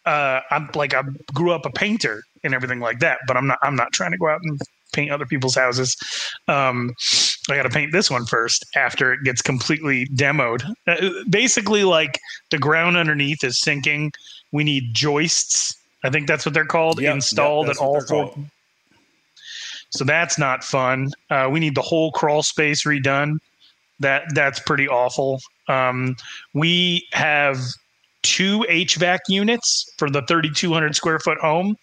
[0.06, 1.02] Uh, I'm like I
[1.32, 4.18] grew up a painter and everything like that, but I'm not I'm not trying to
[4.18, 4.60] go out and
[4.94, 5.96] paint other people's houses.
[6.48, 6.94] Um,
[7.50, 10.64] I got to paint this one first after it gets completely demoed.
[10.86, 12.18] Uh, basically, like
[12.50, 14.12] the ground underneath is sinking.
[14.52, 15.76] We need joists.
[16.04, 17.00] I think that's what they're called.
[17.00, 18.28] Yep, installed yep, at all four.
[18.32, 18.46] Called.
[19.90, 21.10] So that's not fun.
[21.30, 23.38] Uh, we need the whole crawl space redone.
[24.00, 25.40] That that's pretty awful.
[25.68, 26.16] Um,
[26.52, 27.58] we have
[28.22, 31.76] two HVAC units for the 3,200 square foot home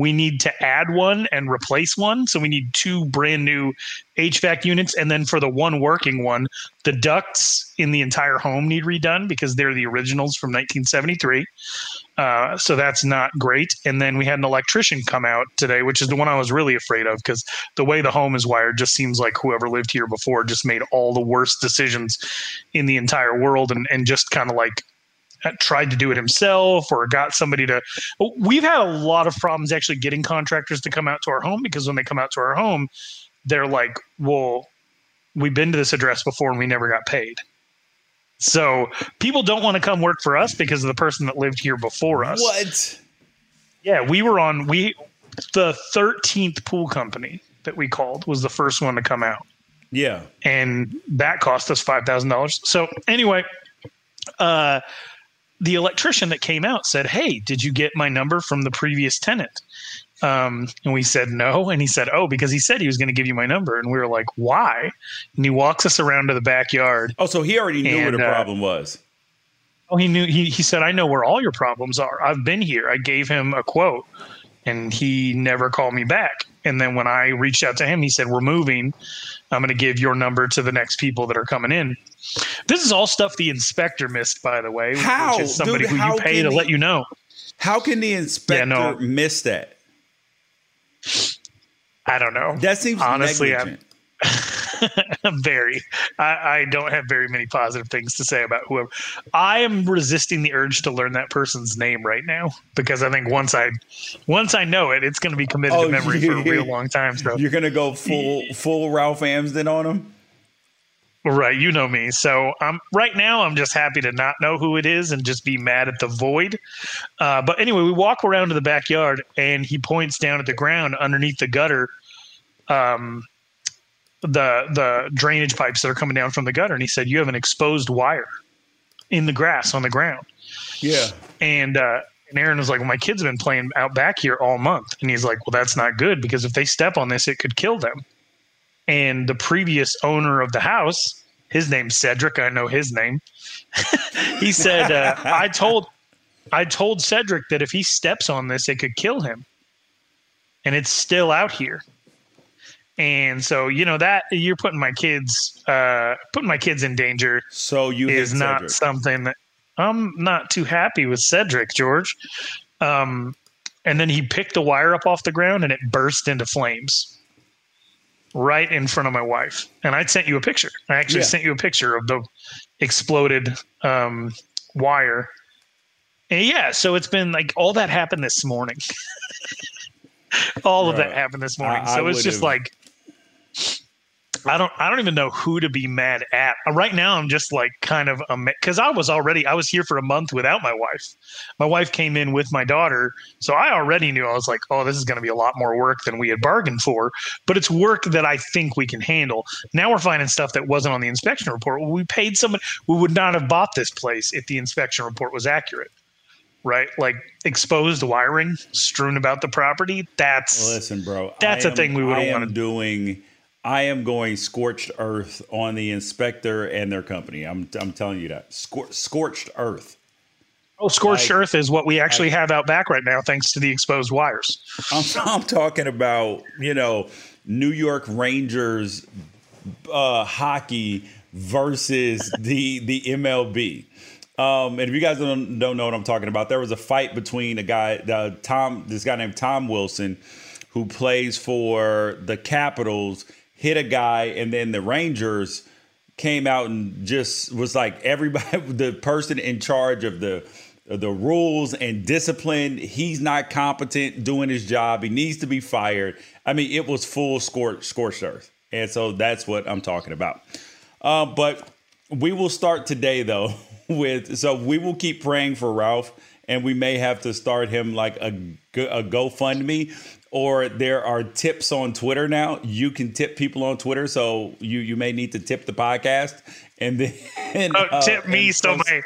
[0.00, 2.26] we need to add one and replace one.
[2.26, 3.72] So we need two brand new
[4.16, 4.94] HVAC units.
[4.94, 6.46] And then for the one working one,
[6.84, 11.44] the ducts in the entire home need redone because they're the originals from 1973.
[12.16, 13.74] Uh, so that's not great.
[13.84, 16.50] And then we had an electrician come out today, which is the one I was
[16.50, 17.44] really afraid of because
[17.76, 20.82] the way the home is wired just seems like whoever lived here before just made
[20.92, 22.18] all the worst decisions
[22.72, 24.82] in the entire world and, and just kind of like
[25.60, 27.80] tried to do it himself or got somebody to.
[28.38, 31.62] We've had a lot of problems actually getting contractors to come out to our home
[31.62, 32.88] because when they come out to our home,
[33.44, 34.68] they're like, well,
[35.34, 37.36] we've been to this address before and we never got paid.
[38.38, 38.88] So
[39.18, 41.76] people don't want to come work for us because of the person that lived here
[41.76, 42.40] before us.
[42.40, 43.00] What?
[43.82, 44.94] Yeah, we were on we
[45.54, 49.46] the 13th pool company that we called was the first one to come out.
[49.90, 50.22] Yeah.
[50.44, 52.60] And that cost us $5,000.
[52.64, 53.44] So anyway,
[54.38, 54.80] uh
[55.60, 59.18] the electrician that came out said, Hey, did you get my number from the previous
[59.18, 59.60] tenant?
[60.22, 61.70] Um, and we said no.
[61.70, 63.78] And he said, Oh, because he said he was going to give you my number.
[63.78, 64.90] And we were like, Why?
[65.36, 67.14] And he walks us around to the backyard.
[67.18, 68.98] Oh, so he already knew and, where the uh, problem was.
[69.90, 70.26] Oh, he knew.
[70.26, 72.22] He, he said, I know where all your problems are.
[72.22, 72.88] I've been here.
[72.88, 74.06] I gave him a quote
[74.66, 76.39] and he never called me back.
[76.64, 78.92] And then when I reached out to him, he said, We're moving.
[79.50, 81.96] I'm going to give your number to the next people that are coming in.
[82.66, 84.96] This is all stuff the inspector missed, by the way.
[84.96, 85.32] How?
[85.32, 87.04] Which is somebody Dude, who you pay to the, let you know.
[87.56, 89.76] How can the inspector yeah, no, miss that?
[92.06, 92.56] I don't know.
[92.58, 93.50] That seems honestly.
[93.50, 93.82] Negligent.
[95.42, 95.82] very.
[96.18, 98.88] I, I, don't have very many positive things to say about whoever.
[99.34, 103.28] I am resisting the urge to learn that person's name right now because I think
[103.28, 103.70] once I
[104.26, 106.66] once I know it, it's going to be committed oh, to memory for a real
[106.66, 107.16] long time.
[107.16, 110.14] So you're going to go full full Ralph Amsden on him.
[111.24, 112.10] Right, you know me.
[112.10, 115.22] So I'm um, right now, I'm just happy to not know who it is and
[115.22, 116.58] just be mad at the void.
[117.18, 120.54] Uh, but anyway, we walk around to the backyard, and he points down at the
[120.54, 121.90] ground underneath the gutter,
[122.68, 123.22] um,
[124.22, 127.18] the the drainage pipes that are coming down from the gutter, and he said, "You
[127.18, 128.28] have an exposed wire
[129.10, 130.26] in the grass on the ground."
[130.80, 131.08] Yeah,
[131.40, 134.36] and uh, and Aaron was like, "Well, my kids have been playing out back here
[134.36, 137.28] all month," and he's like, "Well, that's not good because if they step on this,
[137.28, 138.04] it could kill them."
[138.90, 142.40] and the previous owner of the house, his name's Cedric.
[142.40, 143.20] I know his name.
[144.40, 145.86] he said, uh, "I told,
[146.50, 149.44] I told Cedric that if he steps on this, it could kill him,
[150.64, 151.84] and it's still out here."
[153.00, 157.40] And so, you know that you're putting my kids, uh, putting my kids in danger.
[157.48, 159.38] So you is not something that
[159.78, 162.14] I'm not too happy with Cedric George.
[162.82, 163.34] Um,
[163.86, 167.18] and then he picked the wire up off the ground and it burst into flames
[168.34, 169.66] right in front of my wife.
[169.82, 170.70] And I sent you a picture.
[170.90, 171.26] I actually yeah.
[171.26, 172.22] sent you a picture of the
[172.80, 174.30] exploded um,
[174.74, 175.26] wire.
[176.28, 178.76] And yeah, so it's been like all that happened this morning.
[180.64, 180.90] all right.
[180.90, 181.82] of that happened this morning.
[181.86, 182.70] I, so it's just like
[184.46, 186.56] I don't I don't even know who to be mad at.
[186.66, 188.36] Uh, right now I'm just like kind of a.
[188.62, 191.14] cuz I was already I was here for a month without my wife.
[191.58, 194.84] My wife came in with my daughter, so I already knew I was like, "Oh,
[194.84, 197.10] this is going to be a lot more work than we had bargained for."
[197.46, 199.44] But it's work that I think we can handle.
[199.74, 201.82] Now we're finding stuff that wasn't on the inspection report.
[201.82, 205.46] We paid someone we would not have bought this place if the inspection report was
[205.46, 205.90] accurate.
[206.62, 206.90] Right?
[206.98, 207.16] Like
[207.46, 210.06] exposed wiring strewn about the property.
[210.16, 211.32] That's Listen, bro.
[211.40, 213.22] That's a thing we would have wanted doing
[213.64, 217.44] I am going scorched earth on the inspector and their company.
[217.44, 219.96] I'm I'm telling you that Scor- scorched earth.
[220.78, 223.60] Oh, scorched earth is what we actually I, have out back right now, thanks to
[223.60, 224.62] the exposed wires.
[224.90, 227.08] I'm, I'm talking about you know
[227.44, 229.06] New York Rangers
[229.92, 233.84] uh, hockey versus the the MLB.
[234.38, 236.76] Um, and if you guys don't, don't know what I'm talking about, there was a
[236.76, 240.16] fight between a guy, uh, Tom, this guy named Tom Wilson,
[240.70, 243.26] who plays for the Capitals,
[243.60, 245.68] hit a guy, and then the Rangers
[246.16, 250.48] came out and just was like everybody, the person in charge of the
[250.86, 252.78] the rules and discipline.
[252.78, 255.02] He's not competent doing his job.
[255.02, 256.16] He needs to be fired.
[256.46, 258.50] I mean, it was full scorched, scorched earth.
[258.72, 260.40] And so that's what I'm talking about.
[261.02, 261.68] Uh, but
[262.08, 263.52] we will start today, though,
[263.88, 266.12] with so we will keep praying for Ralph,
[266.48, 268.28] and we may have to start him like a,
[268.74, 269.92] a GoFundMe.
[270.32, 272.60] Or there are tips on Twitter now.
[272.62, 276.40] You can tip people on Twitter, so you you may need to tip the podcast,
[276.78, 279.02] and then uh, tip me so my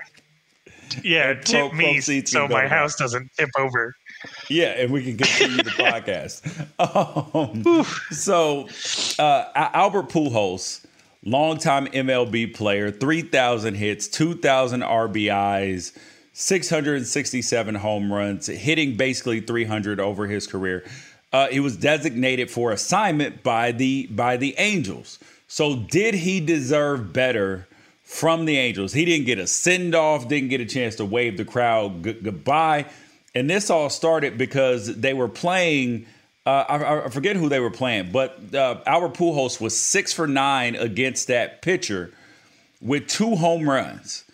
[1.02, 3.94] yeah, tip pro, me pro so my house doesn't tip over.
[4.48, 6.42] Yeah, and we can continue the podcast.
[6.76, 8.68] Um, so,
[9.18, 10.84] uh, Albert Pujols,
[11.24, 15.96] longtime MLB player, 3,000 hits, 2,000 RBIs,
[16.32, 20.84] 667 home runs, hitting basically 300 over his career.
[21.34, 25.18] Uh, he was designated for assignment by the by the Angels.
[25.48, 27.66] So, did he deserve better?
[28.04, 28.92] from the Angels.
[28.92, 32.12] He didn't get a send off, didn't get a chance to wave the crowd g-
[32.12, 32.86] goodbye.
[33.34, 36.06] And this all started because they were playing.
[36.46, 40.26] Uh, I, I, forget who they were playing, but uh, Albert Pujols was six for
[40.26, 42.12] nine against that pitcher
[42.82, 44.24] with two home runs.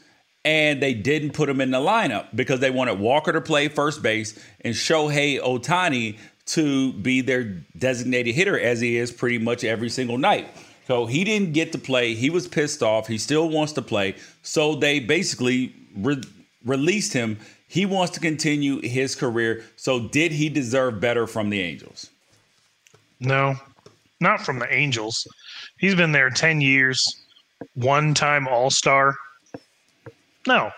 [0.44, 4.02] And they didn't put him in the lineup because they wanted Walker to play first
[4.02, 6.18] base and Shohei Ohtani
[6.54, 7.44] to be their
[7.78, 10.48] designated hitter, as he is pretty much every single night.
[10.86, 12.14] So he didn't get to play.
[12.14, 13.06] He was pissed off.
[13.06, 14.16] He still wants to play.
[14.42, 16.22] So they basically re-
[16.64, 17.38] released him.
[17.68, 19.64] He wants to continue his career.
[19.76, 22.10] So did he deserve better from the Angels?
[23.20, 23.54] No,
[24.20, 25.28] not from the Angels.
[25.78, 27.22] He's been there 10 years,
[27.74, 29.14] one time All Star.
[30.48, 30.72] No,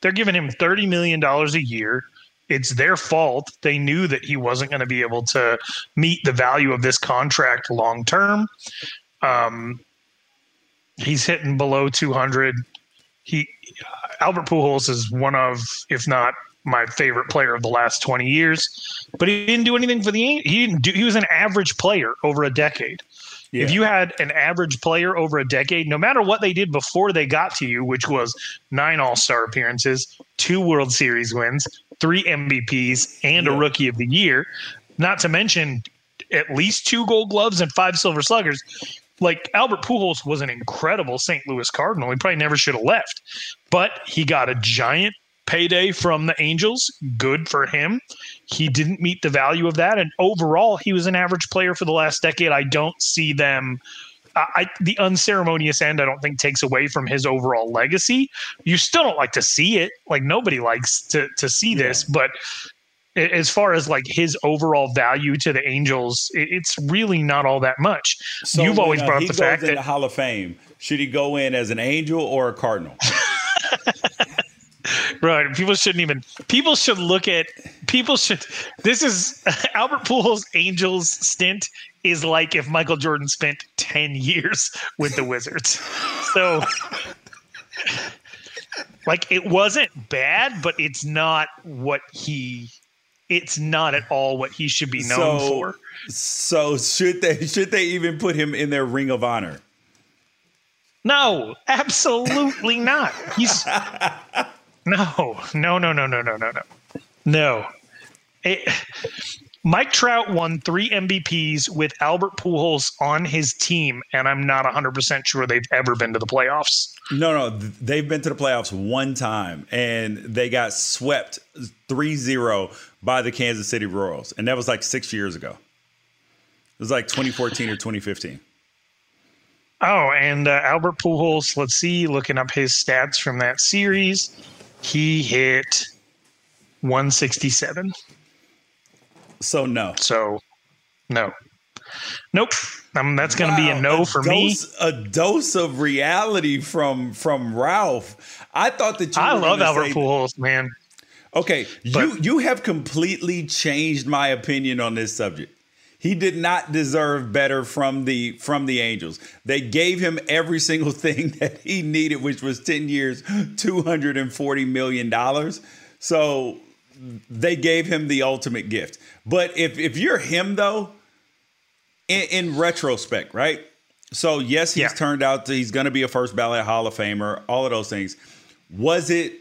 [0.00, 2.04] they're giving him $30 million a year.
[2.48, 3.50] It's their fault.
[3.62, 5.58] They knew that he wasn't going to be able to
[5.96, 8.46] meet the value of this contract long term.
[9.22, 9.80] Um,
[10.96, 12.54] he's hitting below 200.
[13.24, 13.48] He
[14.20, 15.60] Albert Pujols is one of,
[15.90, 16.34] if not
[16.64, 19.06] my favorite player of the last 20 years.
[19.18, 20.92] But he didn't do anything for the he didn't do.
[20.92, 23.02] He was an average player over a decade.
[23.52, 23.64] Yeah.
[23.64, 27.12] If you had an average player over a decade, no matter what they did before
[27.12, 28.34] they got to you, which was
[28.70, 31.66] nine All Star appearances, two World Series wins,
[32.00, 33.52] three MVPs, and yeah.
[33.52, 34.46] a Rookie of the Year,
[34.98, 35.82] not to mention
[36.32, 38.62] at least two Gold Gloves and five Silver Sluggers,
[39.20, 41.42] like Albert Pujols was an incredible St.
[41.46, 42.10] Louis Cardinal.
[42.10, 43.22] He probably never should have left,
[43.70, 45.14] but he got a giant
[45.46, 46.92] payday from the Angels.
[47.16, 48.00] Good for him.
[48.46, 51.84] He didn't meet the value of that, and overall, he was an average player for
[51.84, 52.52] the last decade.
[52.52, 53.78] I don't see them.
[54.36, 58.30] I, the unceremonious end, I don't think takes away from his overall legacy.
[58.64, 59.92] You still don't like to see it.
[60.08, 61.84] Like nobody likes to to see yeah.
[61.84, 62.30] this, but
[63.16, 67.78] as far as like his overall value to the Angels, it's really not all that
[67.78, 68.18] much.
[68.44, 71.06] So You've always uh, brought up the fact that the Hall of Fame should he
[71.06, 72.96] go in as an Angel or a Cardinal?
[75.22, 75.54] right.
[75.54, 76.22] People shouldn't even.
[76.48, 77.46] People should look at.
[77.86, 78.44] People should.
[78.82, 79.42] This is
[79.74, 81.68] Albert Pujols' Angels stint
[82.10, 85.80] is like if Michael Jordan spent 10 years with the Wizards.
[86.32, 86.62] So
[89.06, 92.70] like it wasn't bad, but it's not what he
[93.28, 95.76] it's not at all what he should be known so, for.
[96.08, 99.60] So should they should they even put him in their ring of honor?
[101.04, 103.12] No, absolutely not.
[103.36, 103.64] He's
[104.86, 106.62] no, no, no, no, no, no, no, no.
[107.24, 107.66] No.
[109.66, 115.26] Mike Trout won three MVPs with Albert Pujols on his team, and I'm not 100%
[115.26, 116.94] sure they've ever been to the playoffs.
[117.10, 121.40] No, no, they've been to the playoffs one time, and they got swept
[121.88, 122.70] 3 0
[123.02, 124.30] by the Kansas City Royals.
[124.38, 125.50] And that was like six years ago.
[125.50, 128.38] It was like 2014 or 2015.
[129.80, 134.30] Oh, and uh, Albert Pujols, let's see, looking up his stats from that series,
[134.80, 135.88] he hit
[136.82, 137.92] 167.
[139.40, 139.94] So no.
[139.98, 140.40] So
[141.08, 141.32] no.
[142.32, 142.50] Nope.
[142.96, 144.76] Um, that's going to wow, be a no a for dose, me.
[144.80, 148.46] A dose of reality from from Ralph.
[148.54, 149.22] I thought that you.
[149.22, 150.70] I love Albert Pujols, man.
[151.34, 155.52] Okay, but, you you have completely changed my opinion on this subject.
[155.98, 159.18] He did not deserve better from the from the Angels.
[159.44, 163.22] They gave him every single thing that he needed, which was ten years,
[163.56, 165.60] two hundred and forty million dollars.
[165.98, 166.58] So
[167.30, 168.98] they gave him the ultimate gift.
[169.24, 170.90] But if if you're him though,
[172.08, 173.60] in, in retrospect, right?
[174.12, 174.88] So yes, he's Yeah.
[174.88, 177.42] turned out to, he's going to be a first ballot Hall of Famer.
[177.48, 178.16] All of those things.
[178.70, 179.32] Was it?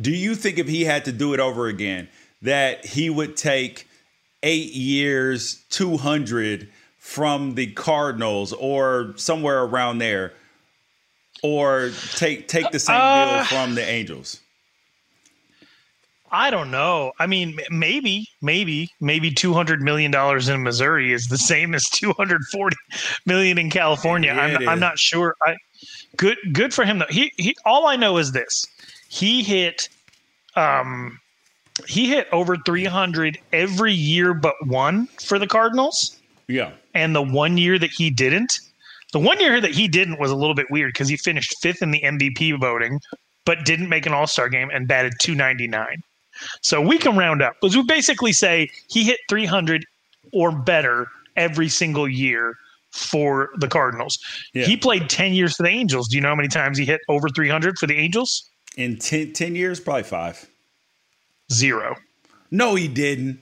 [0.00, 2.08] Do you think if he had to do it over again,
[2.42, 3.86] that he would take
[4.42, 10.32] eight years, two hundred from the Cardinals or somewhere around there,
[11.42, 14.40] or take take the same Uh, deal from the Angels?
[16.32, 17.12] I don't know.
[17.18, 21.84] I mean, maybe, maybe, maybe two hundred million dollars in Missouri is the same as
[21.90, 22.76] two hundred forty
[23.26, 24.32] million in California.
[24.34, 25.36] Yeah, I'm, I'm not sure.
[25.42, 25.56] I
[26.16, 27.06] good, good for him though.
[27.10, 28.64] He, he, all I know is this:
[29.08, 29.90] he hit,
[30.56, 31.20] um,
[31.86, 36.16] he hit over three hundred every year but one for the Cardinals.
[36.48, 36.72] Yeah.
[36.94, 38.58] And the one year that he didn't,
[39.12, 41.82] the one year that he didn't was a little bit weird because he finished fifth
[41.82, 43.00] in the MVP voting,
[43.44, 46.02] but didn't make an All Star game and batted 299.
[46.60, 49.84] So we can round up, because we basically say he hit 300
[50.32, 52.56] or better every single year
[52.90, 54.18] for the Cardinals.
[54.52, 54.64] Yeah.
[54.64, 56.08] He played 10 years for the Angels.
[56.08, 58.48] Do you know how many times he hit over 300 for the Angels?
[58.76, 60.48] In 10, 10 years, probably five.
[61.50, 61.96] Zero.
[62.50, 63.40] No, he didn't.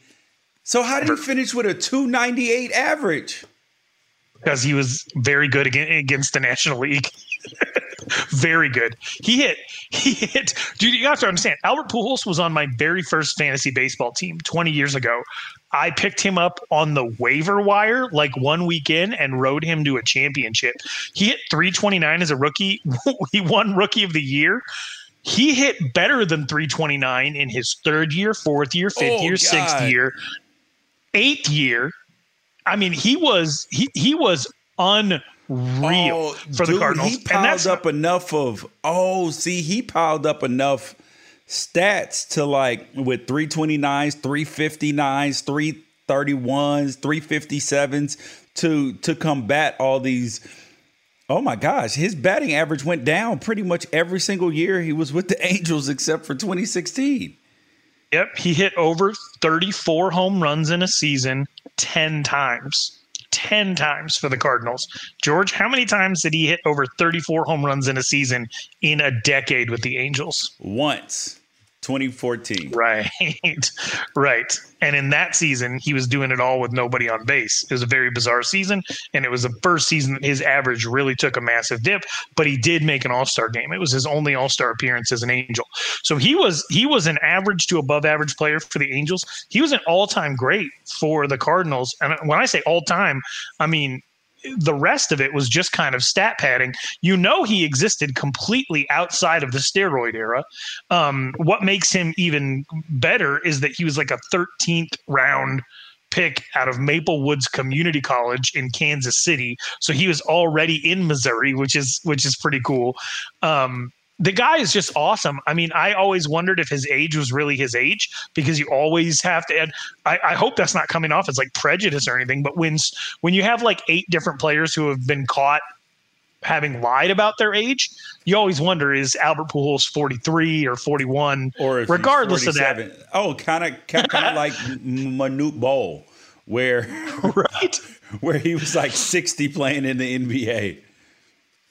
[0.62, 3.45] So how did he finish with a 298 average?
[4.40, 7.09] because he was very good aga- against the National League.
[8.31, 8.97] very good.
[9.23, 9.59] He hit.
[9.93, 10.55] He hit.
[10.79, 11.57] Dude, you have to understand.
[11.64, 15.23] Albert Pujols was on my very first fantasy baseball team 20 years ago.
[15.73, 19.97] I picked him up on the waiver wire like one weekend and rode him to
[19.97, 20.76] a championship.
[21.14, 22.81] He hit 329 as a rookie.
[23.33, 24.62] he won Rookie of the Year.
[25.23, 29.83] He hit better than 329 in his third year, fourth year, fifth Oh, year, sixth
[29.83, 30.14] year,
[31.14, 31.90] eighth year.
[32.64, 34.47] I mean, he was he he was
[35.50, 39.83] unreal Oh, for the Cardinals, He and piled that's up enough of oh, see, he
[39.83, 40.95] piled up enough
[41.47, 45.75] stats to like with 329s, 359s,
[46.07, 48.16] 331s, 357s
[48.54, 50.40] to to combat all these.
[51.28, 55.13] Oh my gosh, his batting average went down pretty much every single year he was
[55.13, 57.36] with the Angels except for 2016.
[58.13, 63.00] Yep, he hit over 34 home runs in a season 10 times.
[63.30, 64.86] 10 times for the Cardinals.
[65.23, 68.49] George, how many times did he hit over 34 home runs in a season
[68.82, 70.54] in a decade with the Angels?
[70.60, 71.40] Once,
[71.82, 72.71] 2014.
[72.73, 73.10] Right.
[74.16, 74.58] right.
[74.82, 77.64] And in that season, he was doing it all with nobody on base.
[77.64, 78.82] It was a very bizarre season.
[79.12, 82.02] And it was the first season that his average really took a massive dip,
[82.36, 83.73] but he did make an all-star game.
[83.73, 85.66] It was his only all-star appearance as an angel.
[86.02, 89.25] So he was he was an average to above average player for the Angels.
[89.49, 91.95] He was an all-time great for the Cardinals.
[92.00, 93.21] And when I say all-time,
[93.58, 94.02] I mean
[94.59, 96.75] the rest of it was just kind of stat padding.
[97.03, 100.45] You know, he existed completely outside of the steroid era.
[100.91, 105.63] Um, what makes him even better is that he was like a 13th round
[106.11, 109.57] pick out of Maple Woods Community College in Kansas City.
[109.81, 112.97] So he was already in Missouri, which is which is pretty cool.
[113.43, 115.41] Um, the guy is just awesome.
[115.47, 119.23] I mean, I always wondered if his age was really his age because you always
[119.23, 119.71] have to add.
[120.04, 122.43] I, I hope that's not coming off as like prejudice or anything.
[122.43, 122.76] But when
[123.23, 125.63] when you have like eight different players who have been caught
[126.43, 127.91] having lied about their age,
[128.25, 132.47] you always wonder is Albert Pujols forty three or forty one Or if he's regardless
[132.47, 132.93] of that.
[133.15, 136.04] Oh, kind of, kind of like Manute Bol,
[136.45, 136.83] where
[137.35, 137.80] right,
[138.21, 140.78] where he was like sixty playing in the NBA.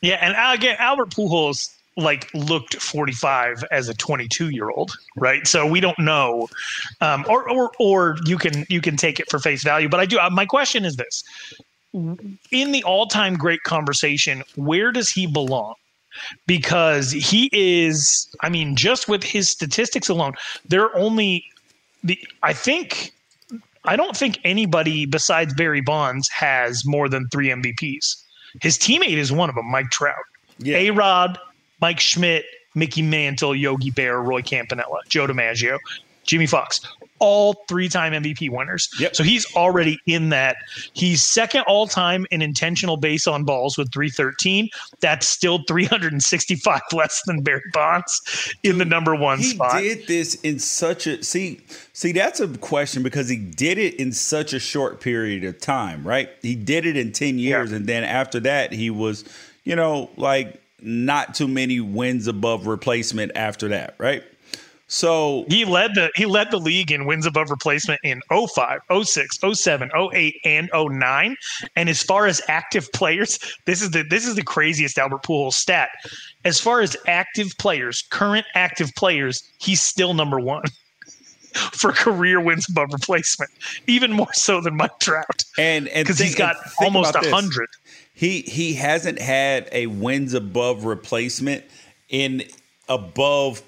[0.02, 5.46] Yeah, and uh, again, Albert Pujols like looked 45 as a 22 year old, right?
[5.48, 6.48] So we don't know,
[7.02, 9.90] um, or or or you can you can take it for face value.
[9.90, 10.20] But I do.
[10.20, 11.24] Uh, my question is this:
[11.94, 15.76] in the all time great conversation, where does he belong?
[16.48, 20.34] Because he is, I mean, just with his statistics alone,
[20.68, 21.46] there are only
[22.04, 23.14] the I think
[23.86, 28.24] I don't think anybody besides Barry Bonds has more than three MVPs.
[28.62, 30.16] His teammate is one of them, Mike Trout.
[30.66, 31.40] A Rod,
[31.82, 35.78] Mike Schmidt, Mickey Mantle, Yogi Berra, Roy Campanella, Joe DiMaggio,
[36.24, 36.82] Jimmie Foxx,
[37.20, 38.90] all three time MVP winners.
[39.14, 40.58] So he's already in that.
[40.94, 44.70] He's second all time in intentional base on balls with 313.
[45.02, 49.82] That's still 365 less than Barry Bonds in the number one He spot.
[49.82, 51.62] He did this in such a see
[51.94, 56.08] see that's a question because he did it in such a short period of time,
[56.08, 56.30] right?
[56.42, 59.26] He did it in 10 years and then after that he was,
[59.64, 64.24] you know, like not too many wins above replacement after that, right?
[64.90, 69.40] So he led the he led the league in wins above replacement in 05, 06,
[69.54, 71.36] 07, 08 and 09.
[71.76, 75.54] And as far as active players, this is the this is the craziest Albert Pujols
[75.54, 75.90] stat.
[76.44, 80.64] As far as active players, current active players, he's still number 1.
[81.74, 83.50] for career wins above replacement,
[83.88, 85.44] even more so than Mike Trout.
[85.58, 87.68] And and because he's got almost a hundred.
[88.20, 91.64] He he hasn't had a wins above replacement
[92.10, 92.44] in
[92.90, 93.62] above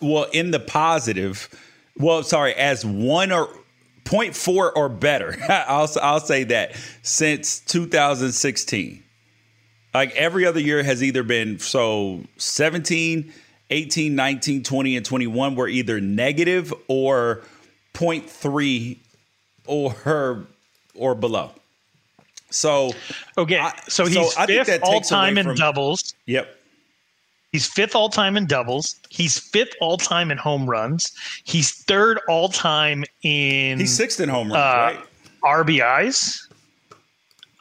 [0.00, 1.48] well in the positive.
[1.98, 3.48] Well, sorry, as one or
[4.04, 5.36] 0.4 or better.
[5.48, 9.02] I'll I'll say that since 2016.
[9.92, 13.32] Like every other year has either been so 17,
[13.70, 17.42] 18, 19, 20 and 21 were either negative or
[17.94, 18.98] 0.3
[19.66, 20.46] or
[20.94, 21.50] or below.
[22.50, 22.92] So
[23.36, 26.14] okay, so he's so fifth all time in doubles.
[26.26, 26.56] Yep.
[27.52, 28.96] He's fifth all time in doubles.
[29.08, 31.10] He's fifth all time in home runs.
[31.44, 33.78] He's third all time in.
[33.78, 35.64] He's sixth in home runs, uh, right?
[35.64, 36.38] RBIs.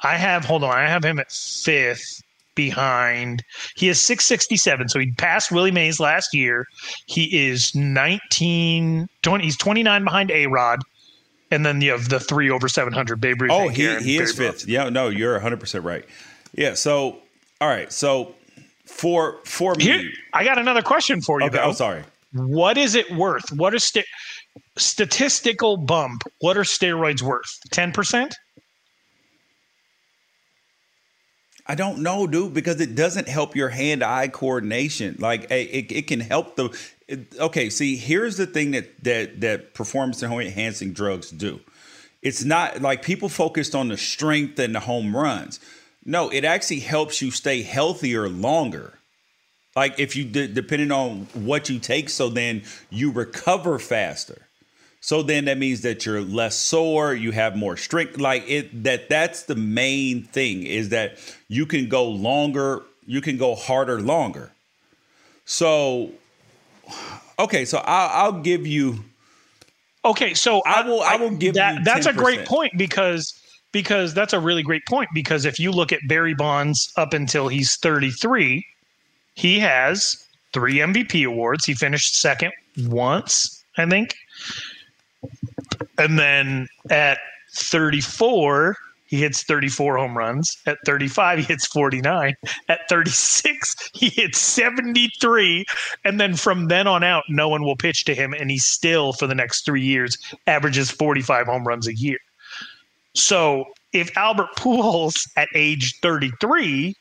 [0.03, 0.45] I have.
[0.45, 0.71] Hold on.
[0.71, 2.21] I have him at fifth
[2.55, 3.43] behind.
[3.75, 6.65] He is 667, so he passed Willie Mays last year.
[7.05, 10.81] He is 19, 20, he's 29 behind A Rod.
[11.51, 13.51] And then you have the three over 700 Babe Ruth.
[13.51, 14.67] Oh, he, he is fifth.
[14.67, 16.05] Yeah, no, you're 100% right.
[16.53, 17.17] Yeah, so,
[17.61, 17.91] all right.
[17.91, 18.33] So
[18.85, 19.83] for for me.
[19.83, 21.47] Here, I got another question for you.
[21.47, 21.65] Okay, though.
[21.65, 22.03] oh sorry.
[22.33, 23.51] What is it worth?
[23.51, 24.05] What is st-
[24.77, 26.23] statistical bump?
[26.39, 27.47] What are steroids worth?
[27.71, 28.35] Ten percent.
[31.67, 35.15] I don't know, dude, because it doesn't help your hand-eye coordination.
[35.19, 36.77] Like it, it can help the.
[37.07, 41.59] It, okay, see, here's the thing that that that performance enhancing drugs do.
[42.21, 45.59] It's not like people focused on the strength and the home runs.
[46.03, 48.99] No, it actually helps you stay healthier longer.
[49.75, 54.44] Like if you depending on what you take, so then you recover faster.
[55.05, 58.17] So then that means that you're less sore, you have more strength.
[58.17, 63.37] Like it that that's the main thing is that you can go longer, you can
[63.37, 64.51] go harder longer.
[65.45, 66.09] So
[67.37, 69.05] okay, so I'll, I'll give you.
[70.03, 71.03] Okay, so I will.
[71.03, 71.83] I, I will give that.
[71.85, 73.31] that's a great point because
[73.71, 75.09] because that's a really great point.
[75.13, 78.65] Because if you look at Barry Bonds up until he's 33,
[79.35, 80.15] he has
[80.51, 81.63] three MVP awards.
[81.63, 82.53] He finished second
[82.87, 84.15] once, I think.
[85.97, 87.19] And then at
[87.53, 88.75] 34,
[89.07, 90.57] he hits 34 home runs.
[90.65, 92.35] At 35, he hits 49.
[92.69, 95.65] At 36, he hits 73.
[96.03, 98.33] And then from then on out, no one will pitch to him.
[98.33, 102.17] And he still, for the next three years, averages 45 home runs a year.
[103.13, 106.95] So if Albert Pujols at age 33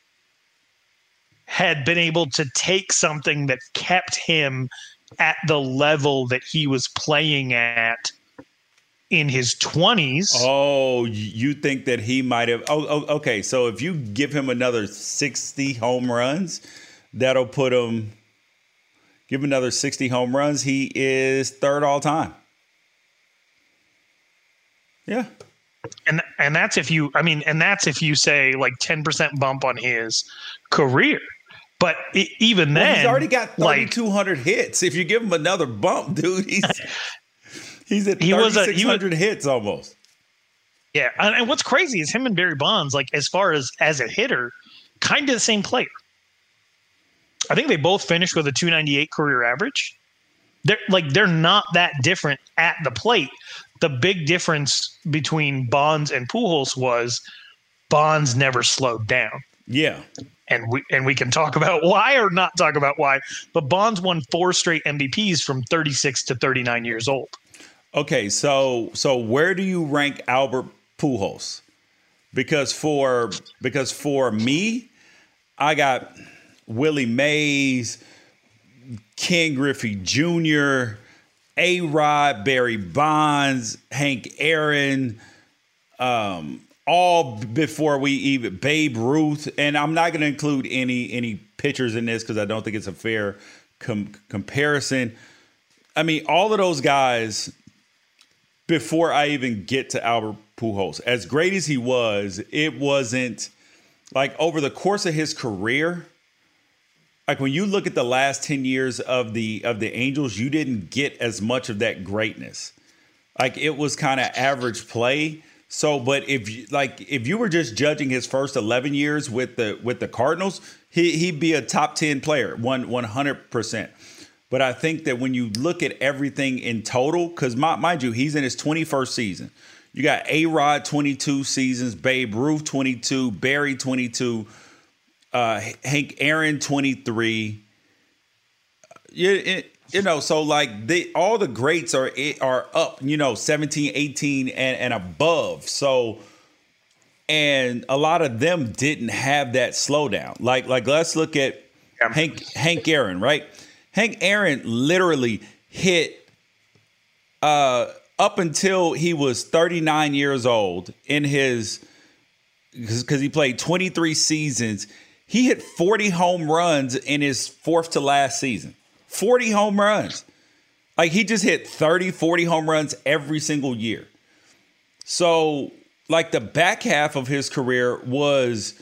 [1.47, 4.69] had been able to take something that kept him
[5.19, 8.11] at the level that he was playing at
[9.09, 10.35] in his 20s.
[10.39, 14.49] Oh, you think that he might have oh, oh, okay, so if you give him
[14.49, 16.61] another 60 home runs,
[17.13, 18.11] that'll put him
[19.27, 22.33] give him another 60 home runs, he is third all time.
[25.07, 25.25] Yeah
[26.07, 29.63] and and that's if you i mean and that's if you say like 10% bump
[29.63, 30.23] on his
[30.71, 31.19] career
[31.79, 35.33] but it, even well, then he's already got 3200 like, hits if you give him
[35.33, 36.63] another bump dude he's
[37.85, 39.95] he's at he was a, he was, hits almost
[40.93, 43.99] yeah and, and what's crazy is him and barry bonds like as far as as
[43.99, 44.51] a hitter
[44.99, 45.87] kind of the same player
[47.49, 49.97] i think they both finished with a 298 career average
[50.63, 53.29] they're like they're not that different at the plate
[53.81, 57.21] the big difference between Bonds and Pujols was
[57.89, 59.43] Bonds never slowed down.
[59.67, 60.01] Yeah.
[60.47, 63.19] And we and we can talk about why or not talk about why,
[63.53, 67.29] but Bonds won four straight MVPs from 36 to 39 years old.
[67.95, 70.65] Okay, so so where do you rank Albert
[70.97, 71.61] Pujols?
[72.33, 73.31] Because for
[73.61, 74.89] because for me,
[75.57, 76.11] I got
[76.67, 78.03] Willie Mays,
[79.15, 80.97] Ken Griffey Jr.,
[81.55, 85.21] a Rod, Barry Bonds, Hank Aaron,
[85.97, 91.35] um, all before we even Babe Ruth, and I'm not going to include any any
[91.35, 93.37] pitchers in this because I don't think it's a fair
[93.79, 95.15] com- comparison.
[95.95, 97.53] I mean, all of those guys
[98.67, 103.49] before I even get to Albert Pujols, as great as he was, it wasn't
[104.13, 106.05] like over the course of his career
[107.27, 110.49] like when you look at the last 10 years of the of the Angels, you
[110.49, 112.73] didn't get as much of that greatness.
[113.39, 115.43] Like it was kind of average play.
[115.67, 119.55] So, but if you like if you were just judging his first 11 years with
[119.55, 123.89] the with the Cardinals, he he'd be a top 10 player, one 100%.
[124.49, 128.35] But I think that when you look at everything in total, because mind you, he's
[128.35, 129.51] in his 21st season.
[129.93, 134.45] You got A Rod 22 seasons, Babe Ruth 22, Barry 22,
[135.31, 137.63] uh, Hank Aaron 23.
[139.13, 143.35] Yeah, it, you know, so like they all the greats are are up, you know,
[143.35, 145.63] 17, 18 and and above.
[145.63, 146.19] So
[147.29, 150.35] and a lot of them didn't have that slowdown.
[150.39, 151.61] Like like let's look at
[152.01, 152.13] yeah.
[152.13, 153.45] Hank Hank Aaron, right?
[153.95, 156.29] Hank Aaron literally hit
[157.41, 157.87] uh
[158.19, 161.79] up until he was 39 years old in his
[162.73, 164.87] because he played 23 seasons.
[165.25, 168.75] He hit 40 home runs in his fourth to last season.
[169.07, 170.25] 40 home runs.
[170.97, 174.07] Like he just hit 30 40 home runs every single year.
[175.05, 175.71] So
[176.09, 178.77] like the back half of his career was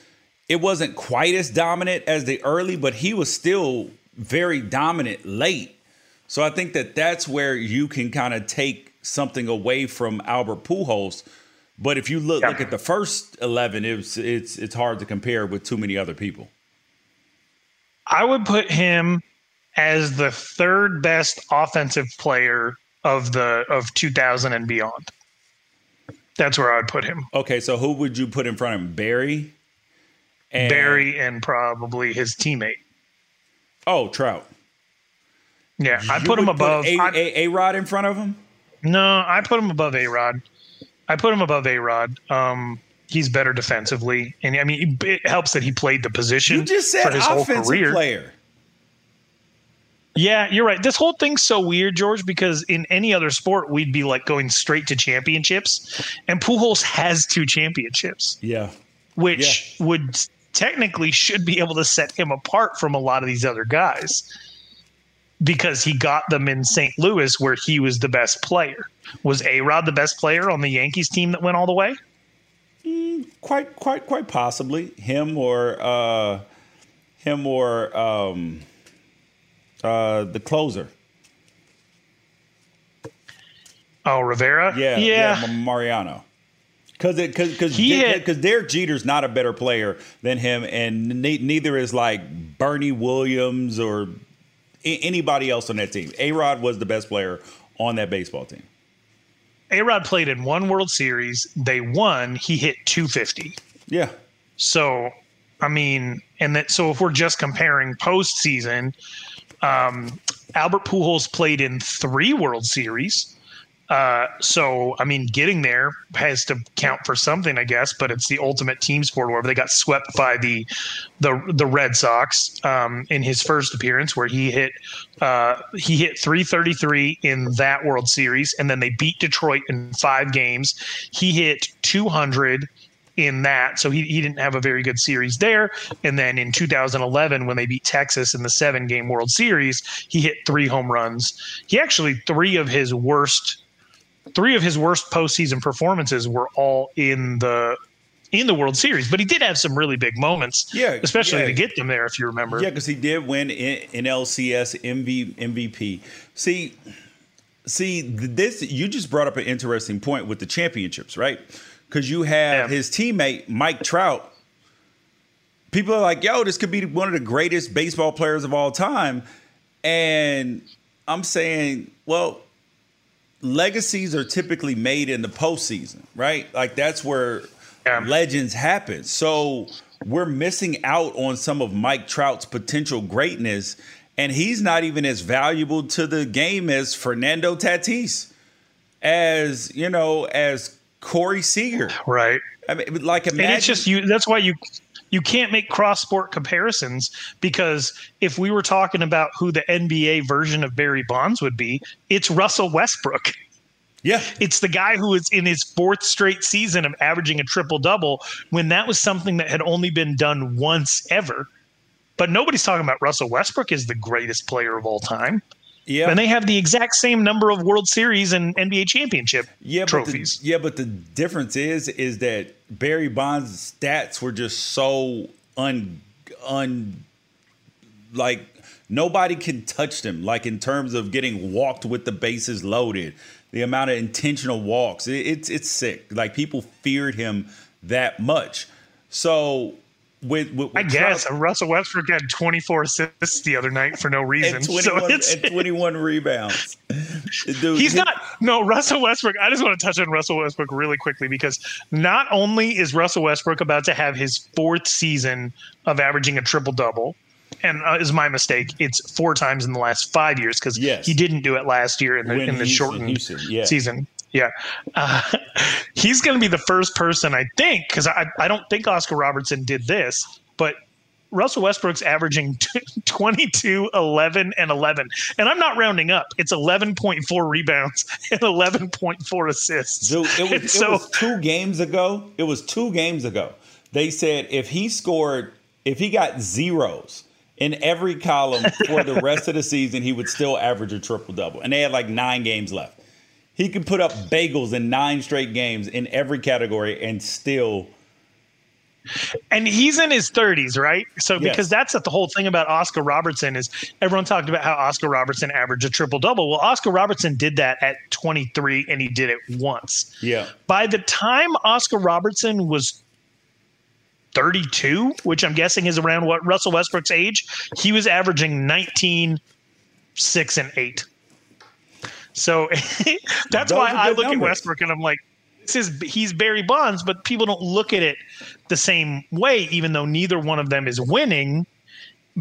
[0.49, 5.79] it wasn't quite as dominant as the early but he was still very dominant late
[6.27, 10.63] so i think that that's where you can kind of take something away from Albert
[10.63, 11.23] Pujols.
[11.77, 12.49] But if you look yeah.
[12.49, 16.13] look at the first eleven, it's it's it's hard to compare with too many other
[16.13, 16.49] people.
[18.07, 19.21] I would put him
[19.75, 25.09] as the third best offensive player of the of 2000 and beyond.
[26.37, 27.25] That's where I'd put him.
[27.33, 28.93] Okay, so who would you put in front of him?
[28.93, 29.53] Barry,
[30.51, 32.82] and Barry, and probably his teammate.
[33.87, 34.47] Oh, Trout.
[35.79, 38.35] Yeah, I put him above a, a, a Rod in front of him.
[38.83, 40.41] No, I put him above A Rod.
[41.07, 42.19] I put him above A Rod.
[42.29, 46.63] Um, he's better defensively, and I mean, it helps that he played the position you
[46.63, 47.91] just said for his whole career.
[47.91, 48.33] Player.
[50.15, 50.81] Yeah, you're right.
[50.81, 54.49] This whole thing's so weird, George, because in any other sport, we'd be like going
[54.49, 58.37] straight to championships, and Pujols has two championships.
[58.41, 58.69] Yeah,
[59.15, 59.85] which yeah.
[59.87, 60.19] would
[60.53, 64.23] technically should be able to set him apart from a lot of these other guys
[65.43, 66.93] because he got them in St.
[66.97, 68.85] Louis where he was the best player.
[69.23, 71.95] Was A Rod the best player on the Yankees team that went all the way?
[72.85, 76.39] Mm, quite, quite, quite possibly him or uh,
[77.17, 78.61] him or um,
[79.83, 80.87] uh, the closer.
[84.05, 84.73] Oh, Rivera.
[84.77, 86.23] Yeah, yeah, yeah Mariano.
[87.03, 91.75] Because because because because Derek Jeter's not a better player than him, and ne- neither
[91.75, 94.07] is like Bernie Williams or
[94.85, 96.13] anybody else on that team.
[96.17, 97.41] A Rod was the best player
[97.77, 98.63] on that baseball team.
[99.69, 101.45] A Rod played in one World Series.
[101.57, 102.37] They won.
[102.37, 103.53] He hit 250.
[103.87, 104.07] Yeah.
[104.55, 105.09] So,
[105.59, 108.93] I mean, and that so if we're just comparing postseason,
[109.61, 110.17] um,
[110.55, 113.32] Albert Pujols played in three World Series.
[113.93, 117.93] Uh, so, I mean, getting there has to count for something, I guess.
[117.93, 119.29] But it's the ultimate team sport.
[119.29, 120.65] Where they got swept by the
[121.19, 124.71] the the Red Sox um, in his first appearance, where he hit
[125.21, 130.33] uh, he hit 333 in that World Series, and then they beat Detroit in five
[130.33, 130.73] games.
[131.11, 132.67] He hit 200
[133.15, 133.77] in that.
[133.77, 135.69] So he, he didn't have a very good series there.
[136.03, 140.19] And then in 2011, when they beat Texas in the seven game World Series, he
[140.19, 141.61] hit three home runs.
[141.67, 143.62] He actually, three of his worst
[144.35, 147.77] three of his worst postseason performances were all in the
[148.31, 150.73] in the World Series, but he did have some really big moments.
[150.73, 151.47] Yeah, especially yeah.
[151.47, 152.59] to get them there, if you remember.
[152.59, 156.01] Yeah, because he did win in, in LCS MV, MVP.
[156.33, 156.73] See,
[157.67, 158.63] see this.
[158.63, 161.39] You just brought up an interesting point with the championships, right?
[161.87, 162.75] Because you have yeah.
[162.75, 164.31] his teammate Mike Trout.
[165.69, 168.71] People are like, "Yo, this could be one of the greatest baseball players of all
[168.71, 169.21] time,"
[169.83, 170.63] and
[171.07, 172.41] I'm saying, well,
[173.43, 176.51] legacies are typically made in the postseason, right?
[176.53, 177.43] Like that's where
[177.85, 177.99] yeah.
[177.99, 179.03] legends happen.
[179.03, 179.67] So
[180.05, 183.75] we're missing out on some of Mike Trout's potential greatness,
[184.17, 188.31] and he's not even as valuable to the game as Fernando Tatis,
[189.01, 191.89] as you know, as Corey Seager.
[192.07, 192.39] Right.
[192.69, 193.45] I mean, like imagine.
[193.45, 194.05] And it's just you.
[194.05, 194.55] That's why you
[195.13, 200.27] you can't make cross sport comparisons because if we were talking about who the NBA
[200.27, 203.31] version of Barry Bonds would be, it's Russell Westbrook.
[204.01, 204.23] Yeah.
[204.39, 208.25] It's the guy who is in his fourth straight season of averaging a triple double
[208.49, 211.47] when that was something that had only been done once ever.
[212.17, 215.43] But nobody's talking about Russell Westbrook as the greatest player of all time.
[215.85, 216.09] Yeah.
[216.09, 220.37] And they have the exact same number of World Series and NBA championship yeah, trophies.
[220.37, 222.47] But the, yeah, but the difference is is that
[222.79, 226.01] Barry Bonds' stats were just so un
[226.45, 227.03] un
[228.13, 228.41] like
[228.89, 230.23] nobody can touch them.
[230.23, 233.13] Like in terms of getting walked with the bases loaded,
[233.51, 236.05] the amount of intentional walks, it, it's it's sick.
[236.11, 237.47] Like people feared him
[237.83, 238.67] that much.
[239.09, 239.75] So
[240.23, 244.09] with, with, with I guess Trump, Russell Westbrook had 24 assists the other night for
[244.09, 244.55] no reason.
[244.63, 246.77] And 21, so and 21 rebounds.
[247.61, 249.35] Dude, he's not no Russell Westbrook.
[249.41, 251.59] I just want to touch on Russell Westbrook really quickly because
[251.91, 255.53] not only is Russell Westbrook about to have his fourth season
[255.85, 257.15] of averaging a triple double,
[257.61, 258.73] and uh, is my mistake.
[258.79, 261.05] It's four times in the last five years because Yes.
[261.05, 263.65] he didn't do it last year in the, in the shortened Houston, yeah.
[263.65, 264.07] season.
[264.33, 264.49] Yeah,
[264.95, 265.21] uh,
[265.93, 269.15] he's going to be the first person I think because I I don't think Oscar
[269.15, 270.75] Robertson did this, but
[271.33, 272.57] Russell Westbrook's averaging
[273.05, 275.09] 22, 11, and 11.
[275.37, 276.27] And I'm not rounding up.
[276.37, 280.07] It's 11.4 rebounds and 11.4 assists.
[280.07, 282.29] Dude, it was, so it was two games ago.
[282.37, 283.53] It was two games ago.
[283.91, 285.53] They said if he scored,
[285.85, 287.23] if he got zeros
[287.57, 291.33] in every column for the rest of the season, he would still average a triple
[291.33, 291.61] double.
[291.61, 292.99] And they had like nine games left.
[293.55, 297.87] He could put up bagels in nine straight games in every category and still.
[299.51, 301.05] and he's in his 30s, right?
[301.19, 301.41] So Yes.
[301.41, 303.69] because that's the whole thing about Oscar Robertson is
[304.01, 306.49] everyone talked about how Oscar Robertson averaged a triple double.
[306.49, 310.15] Well, Oscar Robertson did that at 23 and he did it once.
[310.21, 310.47] Yeah.
[310.67, 313.03] By the time Oscar Robertson was
[314.33, 317.45] 32, which I'm guessing is around what Russell Westbrook's age,
[317.77, 319.39] he was averaging 19,
[320.15, 321.05] 6, and 8.
[322.33, 322.67] So
[323.51, 324.37] that's Those why I look numbers.
[324.37, 325.19] at Westbrook and I'm like,
[325.61, 328.17] this is he's Barry Bonds, but people don't look at it
[328.67, 331.65] the same way, even though neither one of them is winning.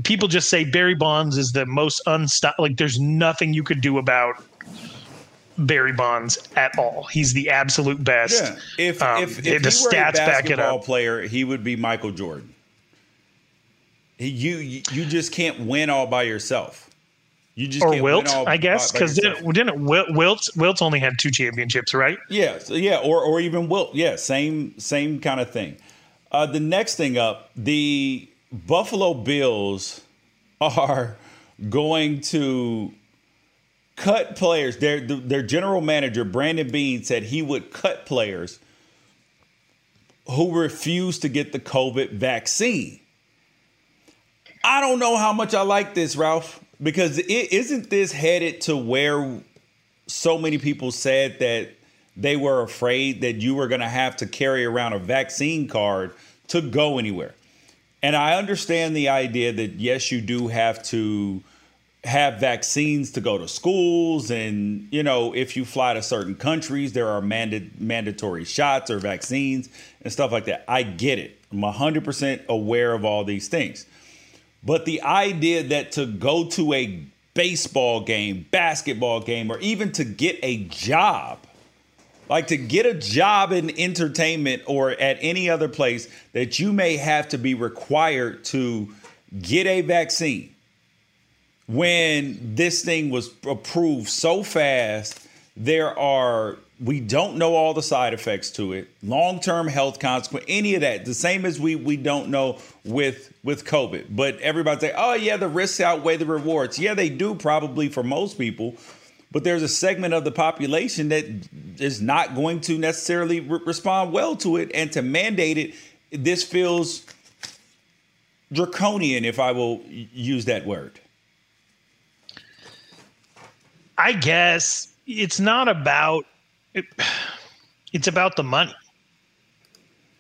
[0.05, 2.55] People just say Barry Bonds is the most unstop.
[2.59, 4.43] Like there's nothing you could do about
[5.59, 7.05] Barry Bonds at all.
[7.05, 8.43] He's the absolute best.
[8.79, 8.87] Yeah.
[8.89, 10.83] If, Um, if, if the he were a stats back it up.
[10.85, 12.55] player, he would be Michael Jordan.
[14.19, 16.89] You you just can't win all by yourself.
[17.55, 21.19] You just Or Wilt, all I guess, because didn't, didn't Wilt, Wilt Wilt only had
[21.19, 22.19] two championships, right?
[22.31, 23.95] Yeah, so yeah, or or even Wilt.
[23.95, 25.77] Yeah, same same kind of thing.
[26.31, 30.01] Uh, the next thing up, the Buffalo Bills
[30.61, 31.17] are
[31.69, 32.95] going to
[33.97, 34.79] cut players.
[34.79, 38.61] Their their general manager Brandon Beane said he would cut players
[40.31, 43.01] who refuse to get the COVID vaccine.
[44.65, 48.77] I don't know how much I like this, Ralph, because it isn't this headed to
[48.77, 49.41] where
[50.07, 51.71] so many people said that
[52.17, 56.13] they were afraid that you were going to have to carry around a vaccine card
[56.49, 57.35] to go anywhere.
[58.03, 61.43] And I understand the idea that yes, you do have to
[62.05, 66.95] have vaccines to go to schools and you know if you fly to certain countries
[66.95, 69.69] there are manda- mandatory shots or vaccines
[70.03, 70.65] and stuff like that.
[70.67, 71.39] I get it.
[71.53, 73.87] I'm 100% aware of all these things
[74.63, 80.05] but the idea that to go to a baseball game basketball game or even to
[80.05, 81.39] get a job
[82.29, 86.97] like to get a job in entertainment or at any other place that you may
[86.97, 88.89] have to be required to
[89.41, 90.53] get a vaccine
[91.67, 98.13] when this thing was approved so fast, there are we don't know all the side
[98.13, 101.05] effects to it, long-term health consequence, any of that.
[101.05, 104.07] The same as we we don't know with with COVID.
[104.11, 108.03] But everybody say, "Oh yeah, the risks outweigh the rewards." Yeah, they do probably for
[108.03, 108.75] most people.
[109.31, 111.25] But there's a segment of the population that
[111.79, 115.75] is not going to necessarily re- respond well to it, and to mandate it,
[116.11, 117.07] this feels
[118.53, 121.01] draconian, if I will use that word.
[123.97, 126.27] I guess it's not about
[126.75, 126.85] it,
[127.93, 128.75] it's about the money.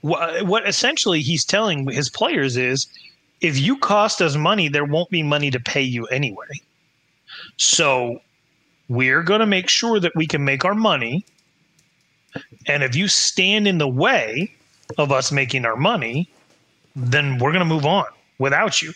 [0.03, 2.87] What, what essentially he's telling his players is
[3.41, 6.61] if you cost us money, there won't be money to pay you anyway.
[7.57, 8.21] So
[8.89, 11.25] we're going to make sure that we can make our money.
[12.67, 14.53] And if you stand in the way
[14.99, 16.29] of us making our money,
[16.95, 18.07] then we're going to move on
[18.39, 18.93] without you.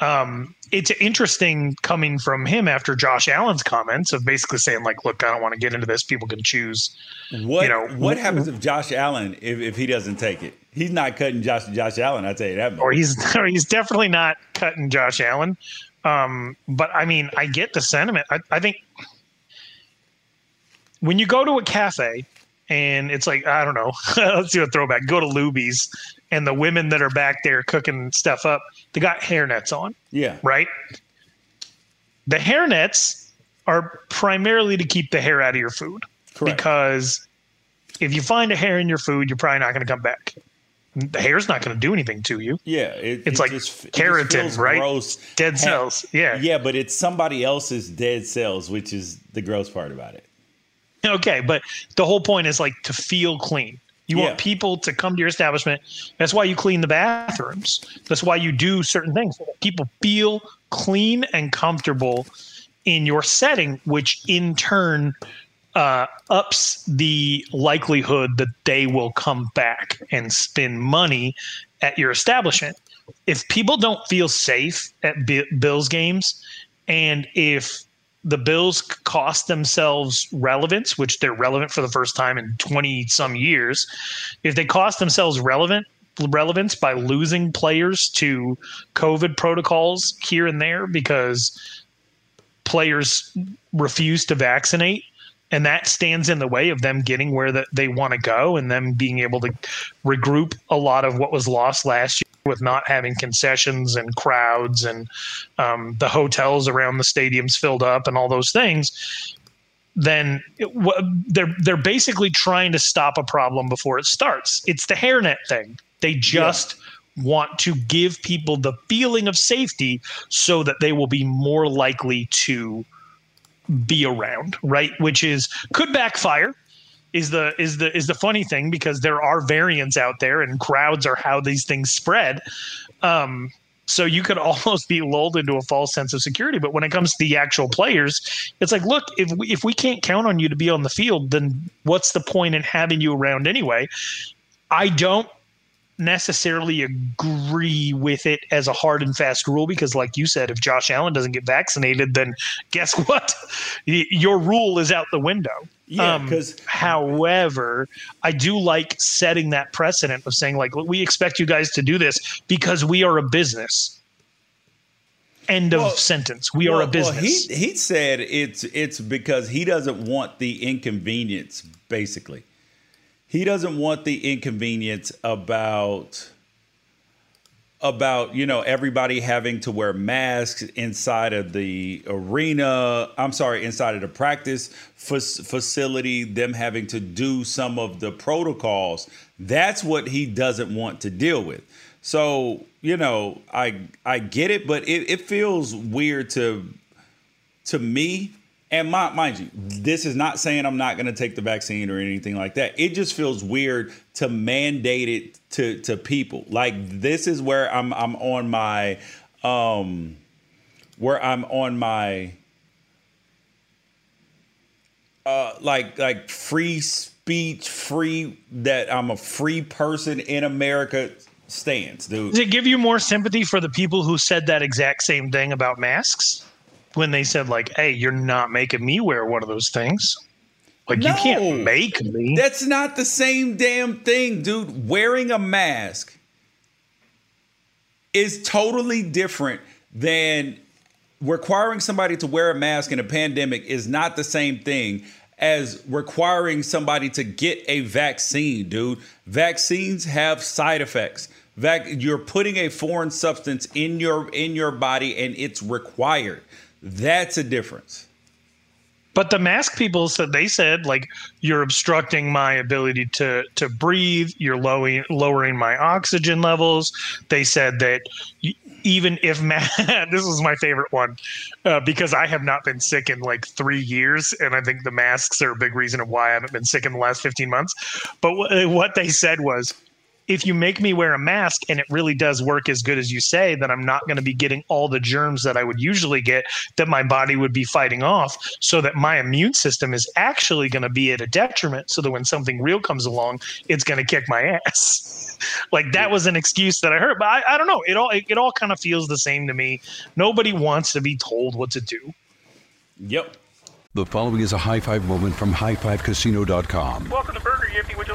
[0.00, 5.24] Um, it's interesting coming from him after Josh Allen's comments of basically saying like, "Look,
[5.24, 6.02] I don't want to get into this.
[6.04, 6.94] People can choose."
[7.32, 10.54] What You know, what w- happens if Josh Allen if, if he doesn't take it?
[10.72, 12.24] He's not cutting Josh Josh Allen.
[12.24, 12.72] I tell you that.
[12.72, 12.80] much.
[12.80, 15.56] Or he's or he's definitely not cutting Josh Allen.
[16.04, 18.26] Um, but I mean, I get the sentiment.
[18.30, 18.76] I, I think
[21.00, 22.24] when you go to a cafe
[22.68, 25.06] and it's like I don't know, let's do a throwback.
[25.06, 25.88] Go to Luby's
[26.30, 28.60] and the women that are back there cooking stuff up,
[28.92, 29.94] they got hairnets on.
[30.10, 30.36] Yeah.
[30.42, 30.68] right?
[32.26, 33.30] The hairnets
[33.66, 36.02] are primarily to keep the hair out of your food.
[36.34, 36.56] Correct.
[36.56, 37.26] Because
[38.00, 40.34] if you find a hair in your food, you're probably not going to come back.
[40.94, 42.58] The hair's not going to do anything to you.
[42.64, 44.78] Yeah, it, It's it like just, keratin, right?
[44.78, 45.16] Gross.
[45.36, 46.06] Dead Ha- cells.
[46.12, 46.36] Yeah.
[46.40, 50.24] yeah, but it's somebody else's dead cells, which is the gross part about it.
[51.06, 51.62] Okay, but
[51.96, 53.78] the whole point is like to feel clean.
[54.08, 54.24] You Yeah.
[54.24, 55.80] want people to come to your establishment.
[56.18, 57.80] That's why you clean the bathrooms.
[58.08, 59.36] That's why you do certain things.
[59.36, 60.40] So that people feel
[60.70, 62.26] clean and comfortable
[62.84, 65.14] in your setting, which in turn
[65.74, 71.36] uh, ups the likelihood that they will come back and spend money
[71.82, 72.76] at your establishment.
[73.26, 76.42] if people don't feel safe at B- Bills games,
[76.88, 77.84] and if
[78.28, 83.34] the Bills cost themselves relevance, which they're relevant for the first time in 20 some
[83.34, 83.86] years,
[84.44, 85.86] if they cost themselves relevant
[86.30, 88.58] relevance by losing players to
[88.96, 91.82] COVID protocols here and there because
[92.64, 93.34] players
[93.72, 95.04] refuse to vaccinate,
[95.50, 98.58] and that stands in the way of them getting where that they want to go
[98.58, 99.50] and them being able to
[100.04, 104.84] regroup a lot of what was lost last year with not having concessions and crowds
[104.84, 105.08] and
[105.58, 109.36] um, the hotels around the stadiums filled up and all those things
[109.98, 110.68] then it,
[111.26, 114.62] they're they're basically trying to stop a problem before it starts.
[114.66, 115.76] It's the hairnet thing.
[116.00, 116.76] They just
[117.16, 117.24] yeah.
[117.24, 122.28] want to give people the feeling of safety so that they will be more likely
[122.30, 122.84] to
[123.86, 124.92] be around, right?
[125.00, 126.54] Which is could backfire
[127.12, 130.60] is the is the is the funny thing because there are variants out there and
[130.60, 132.40] crowds are how these things spread.
[133.02, 133.50] Um,
[133.86, 136.58] so you could almost be lulled into a false sense of security.
[136.58, 139.72] But when it comes to the actual players, it's like, look, if we, if we
[139.72, 143.00] can't count on you to be on the field, then what's the point in having
[143.00, 143.88] you around anyway?
[144.70, 145.28] I don't
[145.98, 150.60] necessarily agree with it as a hard and fast rule because like you said if
[150.60, 152.34] Josh Allen doesn't get vaccinated then
[152.70, 153.34] guess what
[153.84, 155.50] your rule is out the window
[155.88, 157.88] yeah, because um, however,
[158.22, 161.98] I do like setting that precedent of saying like we expect you guys to do
[161.98, 163.98] this because we are a business.
[165.48, 166.52] End of sentence.
[166.52, 167.48] We well, are a business.
[167.48, 171.62] Well, he he said it's it's because he doesn't want the inconvenience.
[171.88, 172.42] Basically,
[173.26, 176.30] he doesn't want the inconvenience about
[177.80, 183.94] about you know everybody having to wear masks inside of the arena i'm sorry inside
[183.94, 189.08] of the practice facility them having to do some of the protocols.
[189.38, 191.62] That's what he doesn't want to deal with.
[192.02, 196.64] So you know i i get it but it, it feels weird to
[197.64, 198.30] to me
[198.70, 201.90] and my, mind you, this is not saying I'm not going to take the vaccine
[201.90, 202.78] or anything like that.
[202.78, 206.44] It just feels weird to mandate it to to people.
[206.48, 208.98] Like this is where I'm I'm on my
[209.42, 210.16] um
[210.98, 212.34] where I'm on my
[215.24, 221.10] uh like like free speech, free that I'm a free person in America
[221.46, 222.32] stance, dude.
[222.32, 225.52] Does it give you more sympathy for the people who said that exact same thing
[225.52, 226.44] about masks?
[226.98, 230.16] When they said like, "Hey, you're not making me wear one of those things."
[230.88, 232.34] Like no, you can't make me.
[232.36, 234.88] That's not the same damn thing, dude.
[234.88, 236.18] Wearing a mask
[238.14, 239.60] is totally different
[239.94, 240.58] than
[241.20, 245.04] requiring somebody to wear a mask in a pandemic is not the same thing
[245.38, 248.98] as requiring somebody to get a vaccine, dude.
[249.26, 251.28] Vaccines have side effects.
[251.56, 256.42] Vac- you're putting a foreign substance in your in your body and it's required.
[256.88, 258.06] That's a difference.
[259.14, 261.08] But the mask people said they said like
[261.40, 264.30] you're obstructing my ability to to breathe.
[264.38, 266.92] You're lowering lowering my oxygen levels.
[267.28, 268.02] They said that
[268.84, 269.58] even if ma-
[270.12, 271.16] this is my favorite one
[271.64, 274.92] uh, because I have not been sick in like three years, and I think the
[274.92, 277.50] masks are a big reason of why I haven't been sick in the last fifteen
[277.50, 277.74] months.
[278.20, 279.74] But w- what they said was
[280.28, 283.10] if you make me wear a mask and it really does work as good as
[283.10, 285.80] you say, then I'm not going to be getting all the germs that I would
[285.80, 286.44] usually get
[286.76, 290.82] that my body would be fighting off, so that my immune system is actually going
[290.82, 291.90] to be at a detriment.
[291.90, 295.38] So that when something real comes along, it's going to kick my ass.
[295.72, 297.82] like that was an excuse that I heard, but I, I don't know.
[297.86, 299.80] It all it, it all kind of feels the same to me.
[300.14, 302.12] Nobody wants to be told what to do.
[303.00, 303.36] Yep.
[303.94, 307.08] The following is a high five moment from highfivecasino.com.
[307.08, 307.96] Welcome to Burger Yippee.
[307.96, 308.14] Would you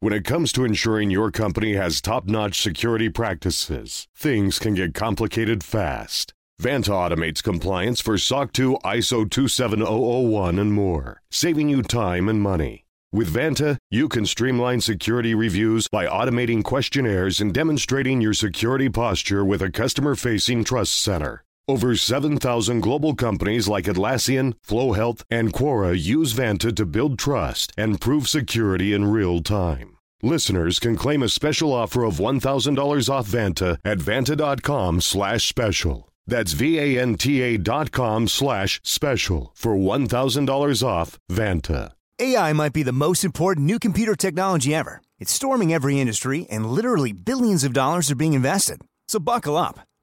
[0.00, 4.94] When it comes to ensuring your company has top notch security practices, things can get
[4.94, 6.32] complicated fast.
[6.62, 12.84] Vanta automates compliance for SOC 2, ISO 27001, and more, saving you time and money.
[13.12, 19.44] With Vanta, you can streamline security reviews by automating questionnaires and demonstrating your security posture
[19.44, 21.42] with a customer facing trust center.
[21.70, 27.74] Over 7,000 global companies like Atlassian, Flo Health, and Quora use Vanta to build trust
[27.76, 29.98] and prove security in real time.
[30.22, 36.10] Listeners can claim a special offer of $1,000 off Vanta at vanta.com slash special.
[36.26, 41.92] That's V-A-N-T-A dot com slash special for $1,000 off Vanta.
[42.18, 45.02] AI might be the most important new computer technology ever.
[45.18, 48.80] It's storming every industry and literally billions of dollars are being invested.
[49.06, 49.80] So buckle up.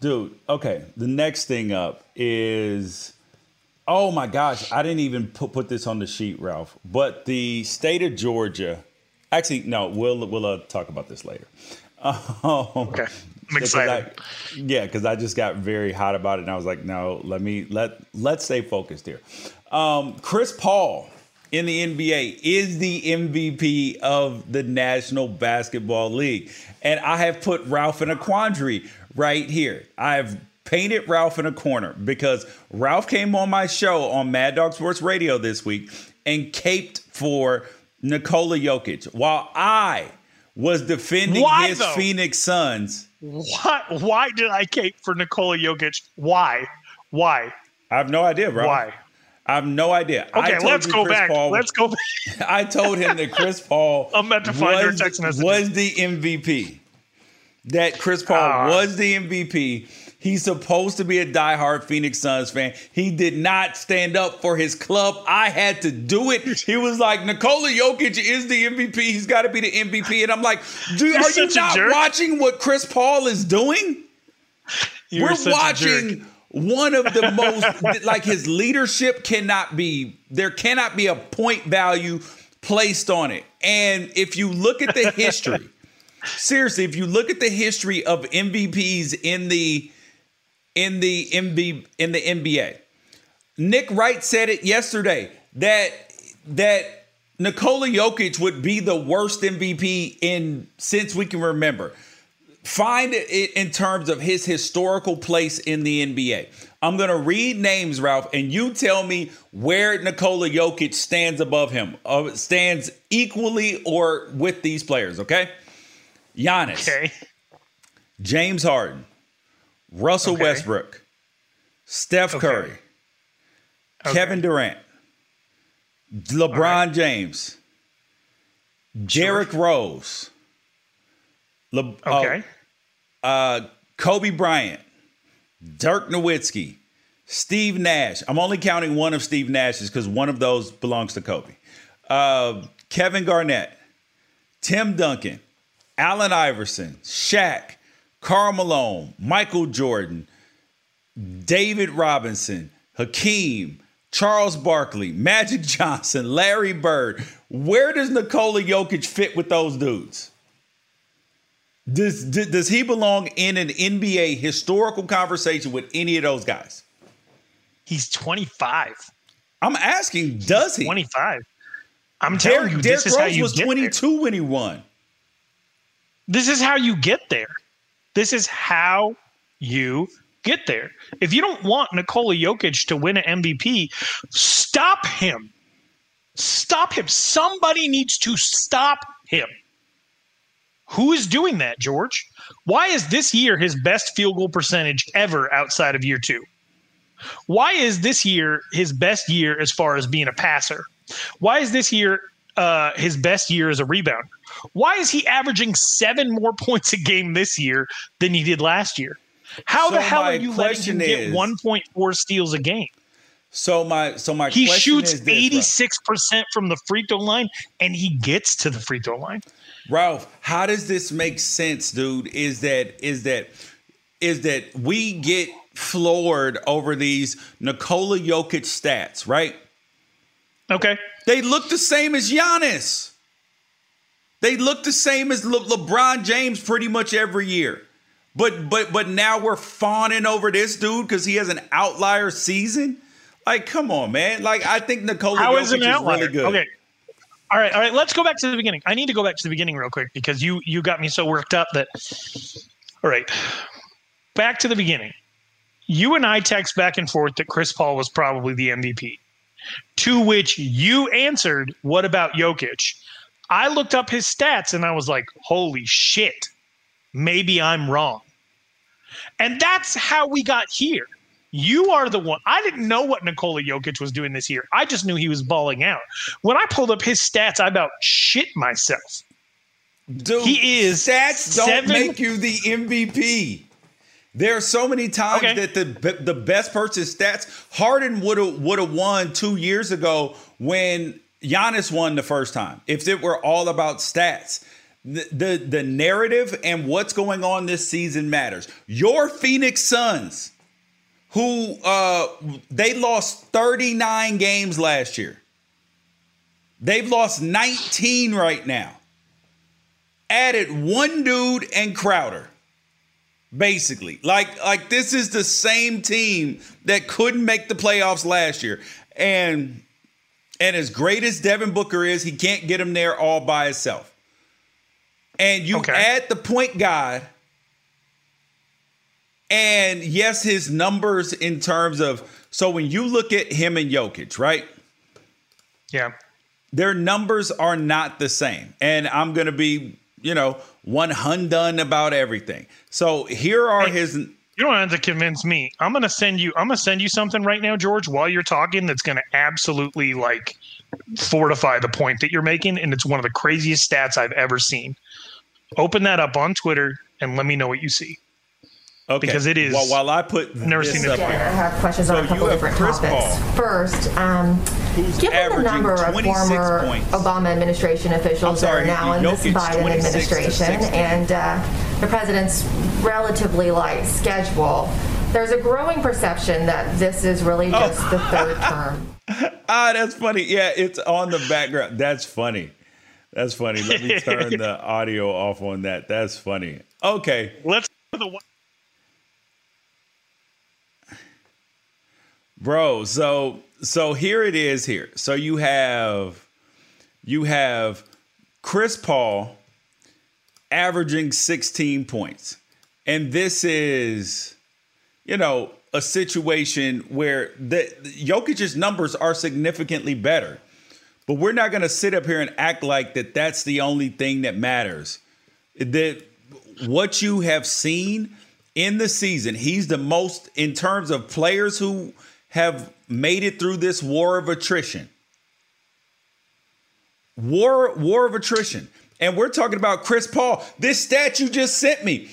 [0.00, 0.38] dude.
[0.48, 3.12] Okay, the next thing up is.
[3.88, 6.76] Oh my gosh, I didn't even put, put this on the sheet, Ralph.
[6.84, 8.82] But the state of Georgia.
[9.30, 9.88] Actually, no.
[9.88, 11.46] We'll we'll uh, talk about this later.
[12.04, 13.06] Um, okay,
[13.50, 13.90] I'm excited.
[13.90, 14.12] I,
[14.54, 17.40] yeah, because I just got very hot about it, and I was like, no, let
[17.40, 19.20] me let let's stay focused here.
[19.72, 21.08] Um, Chris Paul
[21.52, 26.50] in the NBA is the MVP of the National Basketball League.
[26.82, 28.84] And I have put Ralph in a quandary
[29.16, 29.86] right here.
[29.98, 34.72] I've painted Ralph in a corner because Ralph came on my show on Mad Dog
[34.74, 35.90] Sports Radio this week
[36.24, 37.64] and caped for
[38.02, 40.06] Nikola Jokic while I
[40.54, 41.92] was defending Why, his though?
[41.94, 43.08] Phoenix Suns.
[43.20, 43.82] Why?
[43.90, 46.02] Why did I cape for Nikola Jokic?
[46.16, 46.66] Why?
[47.10, 47.52] Why?
[47.90, 48.66] I have no idea, Ralph.
[48.68, 48.94] Why?
[49.48, 50.28] I have no idea.
[50.34, 51.30] I Okay, told let's go Chris back.
[51.30, 51.98] Paul- Let's go back.
[52.48, 55.44] I told him that Chris Paul I'm about to find was, text messages.
[55.44, 56.80] was the MVP.
[57.66, 58.66] That Chris Paul Ah.
[58.68, 59.88] was the MVP.
[60.18, 62.74] He's supposed to be a diehard Phoenix Suns fan.
[62.92, 65.22] He did not stand up for his club.
[65.28, 66.42] I had to do it.
[66.60, 68.96] He was like, Nikola Jokic is the MVP.
[68.96, 70.22] He's got to be the MVP.
[70.24, 70.60] And I'm like,
[70.96, 74.02] dude, are you not watching what Chris Paul is doing?
[75.10, 75.90] You're We're such a jerk.
[76.20, 77.30] watching one of the
[77.82, 82.20] most like his leadership cannot be there cannot be a point value
[82.62, 83.44] placed on it.
[83.62, 85.68] And if you look at the history,
[86.26, 89.90] seriously, if you look at the history of MVPs in the
[90.74, 92.78] in the MB in the NBA,
[93.58, 95.90] Nick Wright said it yesterday that
[96.48, 97.06] that
[97.38, 101.92] Nikola Jokic would be the worst MVP in since we can remember
[102.66, 106.48] find it in terms of his historical place in the NBA.
[106.82, 111.70] I'm going to read names, Ralph, and you tell me where Nikola Jokic stands above
[111.70, 115.48] him, uh, stands equally or with these players, okay?
[116.36, 117.12] Giannis, Okay.
[118.20, 119.04] James Harden,
[119.92, 120.42] Russell Okay.
[120.42, 121.02] Westbrook,
[121.84, 122.46] Steph Okay.
[122.46, 122.72] Curry,
[124.04, 124.78] Kevin Durant,
[126.14, 127.56] LeBron James,
[129.06, 130.30] Derrick Rose,
[131.72, 132.42] Le- oh, Okay.
[133.22, 133.60] uh,
[133.96, 134.80] Kobe Bryant,
[135.78, 136.76] Dirk Nowitzki,
[137.26, 138.22] Steve Nash.
[138.28, 141.54] I'm only counting one of Steve Nash's because one of those belongs to Kobe.
[142.08, 143.76] Uh, Kevin Garnett,
[144.60, 145.40] Tim Duncan,
[145.98, 147.76] Allen Iverson, Shaq,
[148.20, 150.26] Karl Malone, Michael Jordan,
[151.44, 153.80] David Robinson, Hakeem,
[154.10, 157.24] Charles Barkley, Magic Johnson, Larry Bird.
[157.48, 160.30] Where does Nikola Jokic fit with those dudes?
[161.90, 166.82] Does, does he belong in an NBA historical conversation with any of those guys?
[167.84, 168.94] He's 25.
[169.62, 170.84] I'm asking, does he?
[170.84, 171.42] 25.
[172.20, 174.82] I'm telling Derrick, you, Derrick this is how Rose was get 22 when he won.
[176.28, 177.48] This is how you get there.
[178.14, 179.16] This is how
[179.58, 180.08] you
[180.42, 180.90] get there.
[181.20, 183.88] If you don't want Nikola Jokic to win an MVP,
[184.30, 185.52] stop him.
[186.34, 187.08] Stop him.
[187.08, 189.48] Somebody needs to stop him.
[190.90, 192.28] Who is doing that, George?
[192.64, 196.44] Why is this year his best field goal percentage ever outside of year two?
[197.46, 200.84] Why is this year his best year as far as being a passer?
[201.38, 202.20] Why is this year
[202.56, 204.28] uh, his best year as a rebounder?
[204.72, 207.88] Why is he averaging seven more points a game this year
[208.20, 209.18] than he did last year?
[209.64, 212.88] How the hell are you letting him question get 1.4 steals a game?
[213.50, 217.48] So my so my He shoots this, 86% from the free throw line
[217.80, 219.40] and he gets to the free throw line.
[219.88, 222.26] Ralph, how does this make sense, dude?
[222.28, 223.48] Is that is that
[224.20, 229.54] is that we get floored over these Nikola Jokic stats, right?
[230.70, 230.98] Okay.
[231.26, 233.12] They look the same as Giannis.
[234.40, 237.82] They look the same as Le- LeBron James pretty much every year.
[238.34, 242.98] But but but now we're fawning over this dude because he has an outlier season.
[243.46, 244.42] Like, come on, man.
[244.42, 246.44] Like, I think Nikola How Jokic is an is really good.
[246.46, 246.66] Okay.
[247.52, 247.94] All right, all right.
[247.94, 248.82] Let's go back to the beginning.
[248.86, 251.08] I need to go back to the beginning real quick because you you got me
[251.08, 251.88] so worked up that.
[253.04, 253.30] All right,
[254.34, 255.12] back to the beginning.
[255.86, 259.20] You and I text back and forth that Chris Paul was probably the MVP.
[259.98, 262.94] To which you answered, "What about Jokic?"
[263.50, 266.48] I looked up his stats and I was like, "Holy shit,
[267.12, 268.20] maybe I'm wrong."
[269.38, 271.06] And that's how we got here.
[271.52, 272.40] You are the one.
[272.44, 274.68] I didn't know what Nikola Jokic was doing this year.
[274.72, 276.00] I just knew he was balling out.
[276.42, 279.22] When I pulled up his stats, I about shit myself.
[280.14, 283.62] Dude, he is stats don't seven- make you the MVP.
[284.34, 285.84] There are so many times that the
[286.20, 287.46] the best person's stats.
[287.72, 292.80] Harden would have would have won two years ago when Giannis won the first time.
[292.86, 294.64] If it were all about stats,
[295.04, 298.68] the the, the narrative and what's going on this season matters.
[298.86, 300.52] Your Phoenix Suns,
[301.30, 302.26] who uh
[302.70, 305.40] they lost thirty nine games last year.
[306.80, 308.92] They've lost 19 right now.
[310.28, 312.50] Added one dude and Crowder.
[313.56, 314.20] Basically.
[314.22, 318.80] Like like this is the same team that couldn't make the playoffs last year.
[319.16, 319.82] And
[320.60, 324.12] and as great as Devin Booker is, he can't get him there all by himself.
[325.38, 327.22] And you add the point guard
[329.50, 334.38] and yes, his numbers in terms of so when you look at him and Jokic,
[334.38, 334.64] right?
[335.92, 336.12] Yeah.
[336.72, 338.74] Their numbers are not the same.
[338.80, 342.66] And I'm gonna be, you know, one hundred about everything.
[342.90, 345.70] So here are his You don't have to convince me.
[345.80, 346.52] I'm gonna send you.
[346.56, 348.86] I'm gonna send you something right now, George, while you're talking.
[348.86, 350.56] That's gonna absolutely like
[351.18, 354.58] fortify the point that you're making, and it's one of the craziest stats I've ever
[354.58, 354.96] seen.
[355.76, 358.18] Open that up on Twitter and let me know what you see.
[359.08, 359.26] Okay.
[359.26, 359.72] Because it is.
[359.72, 361.28] While, while I put never this seen this up here.
[361.28, 363.38] I have questions So on a couple different Chris topics.
[363.38, 364.56] Paul, First, um,
[365.20, 367.10] given the number of former points.
[367.10, 371.62] Obama administration officials sorry, that are now in this Biden administration and uh,
[372.00, 372.64] the president's
[373.02, 374.88] relatively light schedule,
[375.32, 377.70] there's a growing perception that this is really Oh.
[377.72, 379.08] just the third term.
[379.68, 380.42] Ah, that's funny.
[380.42, 381.98] Yeah, it's on the background.
[381.98, 382.70] That's funny.
[383.32, 383.82] That's funny.
[383.82, 386.08] Let me turn the audio off on that.
[386.08, 386.80] That's funny.
[387.02, 387.52] Okay.
[387.64, 388.40] Let's the one.
[392.58, 395.10] Bro, so so here it is here.
[395.16, 396.46] So you have
[397.24, 398.02] you have
[398.62, 399.55] Chris Paul
[400.70, 402.56] averaging 16 points.
[403.06, 404.56] And this is
[405.26, 410.60] you know, a situation where the Jokic's numbers are significantly better.
[411.26, 414.08] But we're not going to sit up here and act like that that's the only
[414.08, 415.18] thing that matters.
[415.76, 416.22] That
[416.86, 418.36] what you have seen
[418.76, 422.12] in the season, he's the most in terms of players who
[422.50, 425.08] have made it through this war of attrition.
[427.36, 428.88] War war of attrition.
[429.20, 430.64] And we're talking about Chris Paul.
[430.78, 432.28] This stat you just sent me.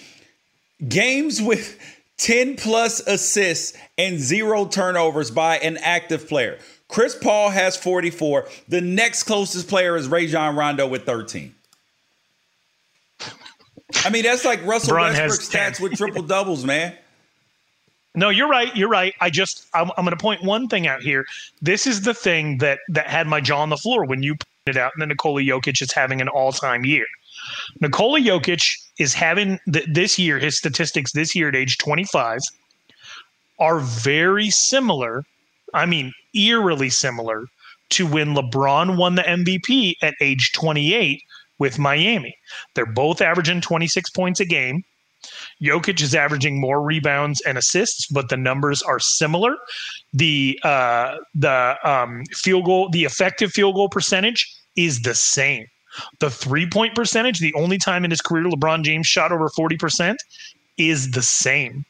[0.88, 1.80] Games with
[2.18, 6.60] 10 plus assists and zero turnovers by an active player.
[6.88, 8.48] Chris Paul has 44.
[8.68, 11.56] The next closest player is Rajon Rondo with 13.
[14.06, 16.96] I mean, that's like Russell Bron has Westbrook stats with triple doubles, man.
[18.16, 18.76] No, you're right.
[18.76, 19.16] You're right.
[19.22, 21.26] I just I'm, I'm going to point one thing out here.
[21.62, 24.80] This is the thing that that had my jaw on the floor when you pointed
[24.80, 27.06] out that Nikola Jokic is having an all time year.
[27.82, 28.64] Nikola Jokic
[28.98, 32.40] is having th- this year his statistics this year at age 25
[33.60, 35.24] are very similar.
[35.74, 37.46] I mean, eerily similar
[37.90, 41.22] to when LeBron won the MVP at age 28
[41.60, 42.36] with Miami.
[42.74, 44.84] They're both averaging 26 points a game.
[45.64, 49.56] Jokic is averaging more rebounds and assists, but the numbers are similar.
[50.12, 55.66] The uh, the um, field goal, the effective field goal percentage is the same.
[56.20, 59.78] The three point percentage, the only time in his career LeBron James shot over forty
[59.78, 60.18] percent,
[60.78, 61.86] is the same.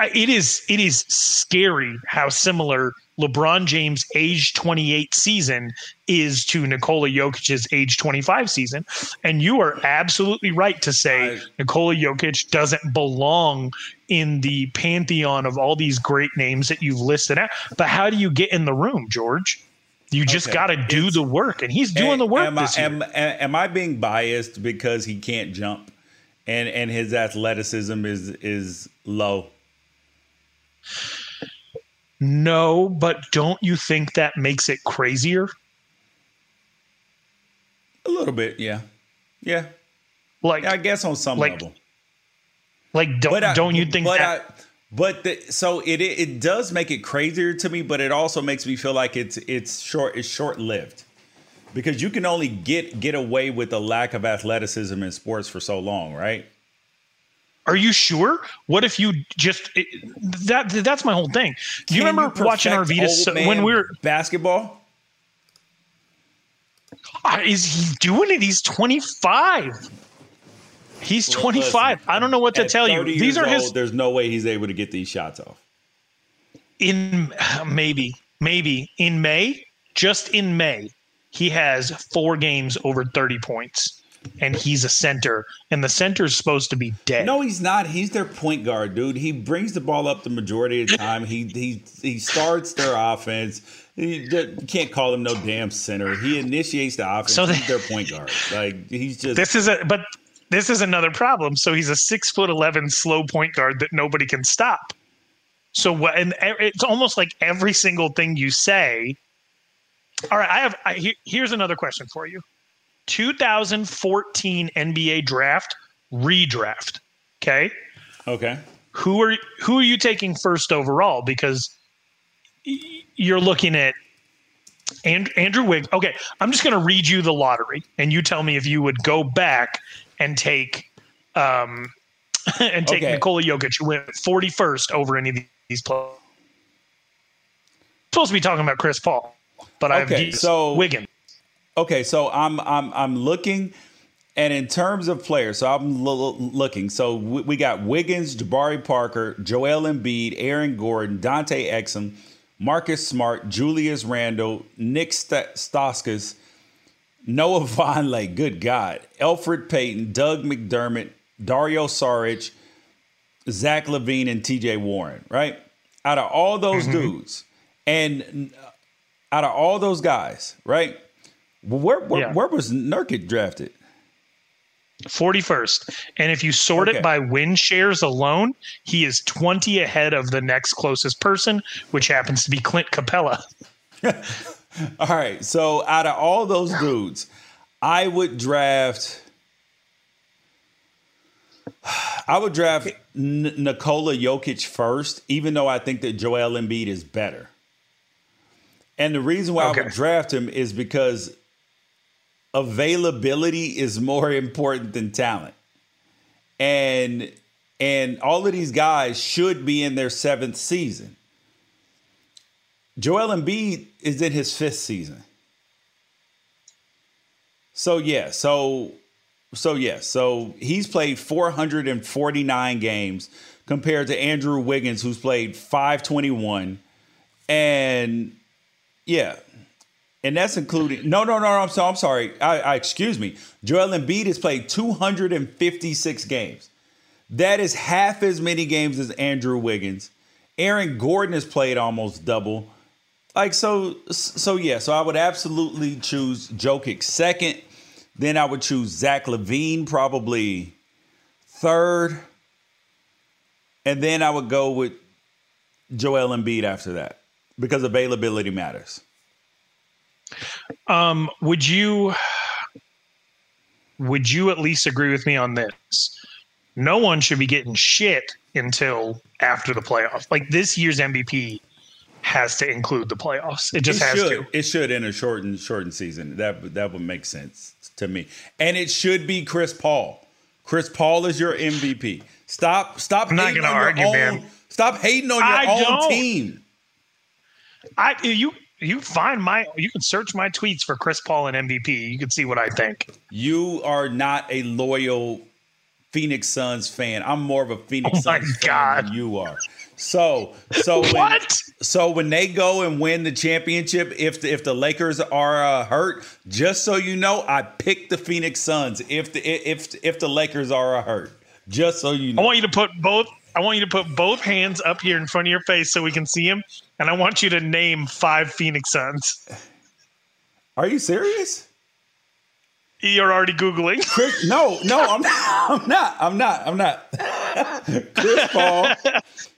[0.00, 5.72] It is it is scary how similar LeBron James' age 28 season
[6.06, 8.86] is to Nikola Jokic's age 25 season.
[9.24, 13.72] And you are absolutely right to say I, Nikola Jokic doesn't belong
[14.08, 17.50] in the pantheon of all these great names that you've listed out.
[17.76, 19.62] But how do you get in the room, George?
[20.10, 20.54] You just okay.
[20.54, 22.68] got to do it's, the work, and he's doing the work am I.
[22.78, 25.92] Am, am I being biased because he can't jump,
[26.46, 29.50] and and his athleticism is is low?
[32.20, 35.48] No, but don't you think that makes it crazier?
[38.06, 38.80] A little bit, yeah,
[39.40, 39.66] yeah.
[40.42, 41.74] Like I guess on some like, level.
[42.92, 44.40] Like don't I, don't you think but that?
[44.40, 48.40] I, but the, so it, it does make it crazier to me, but it also
[48.40, 51.04] makes me feel like it's it's short it's short lived
[51.74, 55.60] because you can only get get away with a lack of athleticism in sports for
[55.60, 56.46] so long, right?
[57.68, 58.40] Are you sure?
[58.66, 59.86] What if you just it,
[60.46, 60.70] that?
[60.70, 61.54] That's my whole thing.
[61.86, 64.80] Do you remember you watching Arvydas when we were basketball?
[67.24, 68.40] Uh, is he doing it?
[68.40, 69.74] He's twenty five.
[71.00, 72.00] He's well, 25.
[72.08, 73.04] I don't know what to tell you.
[73.04, 73.72] These are his.
[73.72, 75.62] there's no way he's able to get these shots off.
[76.80, 77.32] In
[77.66, 79.62] maybe, maybe in May,
[79.94, 80.90] just in May,
[81.30, 83.97] he has four games over 30 points
[84.40, 87.26] and he's a center, and the center is supposed to be dead.
[87.26, 87.86] No, he's not.
[87.86, 89.16] He's their point guard, dude.
[89.16, 91.24] He brings the ball up the majority of the time.
[91.24, 93.62] he he he starts their offense.
[93.96, 96.14] You can't call him no damn center.
[96.16, 97.32] He initiates the offense.
[97.32, 98.30] So they, he's their point guard.
[98.52, 100.00] Like he's just this is a but
[100.50, 101.56] this is another problem.
[101.56, 104.92] So he's a six foot eleven slow point guard that nobody can stop.
[105.72, 106.18] So what?
[106.18, 109.14] and it's almost like every single thing you say.
[110.30, 110.74] All right, I have.
[110.84, 112.40] I, here's another question for you.
[113.08, 115.74] 2014 NBA draft
[116.12, 117.00] redraft.
[117.42, 117.70] Okay.
[118.26, 118.58] Okay.
[118.92, 121.22] Who are who are you taking first overall?
[121.22, 121.68] Because
[122.64, 123.94] you're looking at
[125.04, 125.88] Andrew Wiggs.
[125.92, 128.82] Okay, I'm just going to read you the lottery, and you tell me if you
[128.82, 129.80] would go back
[130.18, 130.90] and take
[131.34, 131.90] um,
[132.60, 133.12] and take okay.
[133.12, 135.36] Nikola Jokic, who went 41st over any of
[135.68, 136.14] these players.
[138.12, 139.36] Supposed to be talking about Chris Paul,
[139.80, 141.07] but I okay, have so Wiggins.
[141.78, 143.72] Okay, so I'm I'm I'm looking,
[144.34, 146.90] and in terms of players, so I'm l- looking.
[146.90, 152.16] So we, we got Wiggins, Jabari Parker, Joel Embiid, Aaron Gordon, Dante Exum,
[152.58, 156.34] Marcus Smart, Julius Randle, Nick St- Stauskas,
[157.28, 161.10] Noah Vonleh, good God, Elfrid Payton, Doug McDermott,
[161.44, 162.50] Dario Saric,
[163.48, 165.60] Zach LaVine, and TJ Warren, right?
[166.04, 166.92] Out of all those mm-hmm.
[166.92, 167.44] dudes,
[167.86, 168.50] and
[169.30, 170.98] out of all those guys, right?
[171.62, 172.32] Where where, yeah.
[172.32, 173.72] where was Nurkic drafted?
[175.04, 176.06] 41st.
[176.16, 176.98] And if you sort okay.
[176.98, 178.52] it by win shares alone,
[178.84, 183.40] he is 20 ahead of the next closest person, which happens to be Clint Capela.
[185.00, 185.44] all right.
[185.44, 187.28] So out of all those dudes,
[187.80, 189.22] I would draft.
[192.28, 197.04] I would draft N- Nikola Jokic first, even though I think that Joel Embiid is
[197.04, 197.50] better.
[198.98, 199.80] And the reason why okay.
[199.80, 201.36] I would draft him is because
[202.54, 205.54] availability is more important than talent.
[206.58, 207.32] And
[207.80, 211.16] and all of these guys should be in their seventh season.
[212.98, 215.22] Joel Embiid is in his fifth season.
[217.74, 218.92] So yeah, so
[219.54, 223.30] so yeah, so he's played 449 games
[223.66, 226.80] compared to Andrew Wiggins, who's played 521.
[227.48, 228.36] And
[229.06, 229.36] yeah,
[230.24, 231.46] and that's including no, no, no.
[231.46, 231.88] I'm sorry.
[231.88, 232.40] I'm sorry.
[232.40, 233.36] I, I excuse me.
[233.64, 236.70] Joel Embiid has played 256 games.
[237.30, 240.10] That is half as many games as Andrew Wiggins.
[240.56, 242.68] Aaron Gordon has played almost double.
[243.34, 244.78] Like so, so yeah.
[244.78, 247.60] So I would absolutely choose Jokic second.
[248.16, 250.74] Then I would choose Zach LaVine probably
[251.46, 252.18] third,
[253.84, 254.92] and then I would go with
[255.94, 257.20] Joel Embiid after that
[257.58, 259.00] because availability matters.
[260.86, 262.14] Um, would you
[263.98, 266.18] would you at least agree with me on this?
[266.76, 270.30] No one should be getting shit until after the playoffs.
[270.30, 271.60] Like this year's MVP
[272.22, 273.74] has to include the playoffs.
[273.74, 274.30] It just it has should.
[274.30, 274.58] to.
[274.58, 276.36] It should in a shortened shortened season.
[276.36, 278.28] That that would make sense to me.
[278.58, 280.24] And it should be Chris Paul.
[280.64, 282.22] Chris Paul is your MVP.
[282.46, 284.50] Stop stop I'm not gonna argue, own, man.
[284.68, 286.08] Stop hating on your I own don't.
[286.10, 286.64] team.
[287.96, 291.88] I you you find my you can search my tweets for Chris Paul and MVP.
[291.88, 293.08] You can see what I think.
[293.30, 295.40] You are not a loyal
[296.12, 297.22] Phoenix Suns fan.
[297.24, 299.58] I'm more of a Phoenix oh Suns fan than you are.
[299.96, 301.58] So so when, What?
[301.82, 305.84] So when they go and win the championship, if the, if the Lakers are uh,
[305.84, 309.02] hurt, just so you know, I picked the Phoenix Suns.
[309.08, 311.32] If the if if the Lakers are uh, hurt,
[311.68, 313.28] just so you know, I want you to put both.
[313.58, 316.00] I want you to put both hands up here in front of your face so
[316.00, 316.62] we can see them,
[317.00, 319.48] and I want you to name five Phoenix Suns.
[320.76, 321.66] Are you serious?
[323.00, 324.06] You're already googling.
[324.08, 325.32] Chris, no, no, I'm not.
[325.82, 326.16] I'm not.
[326.20, 326.68] I'm not.
[326.68, 328.14] I'm not.
[328.14, 328.94] Chris Paul.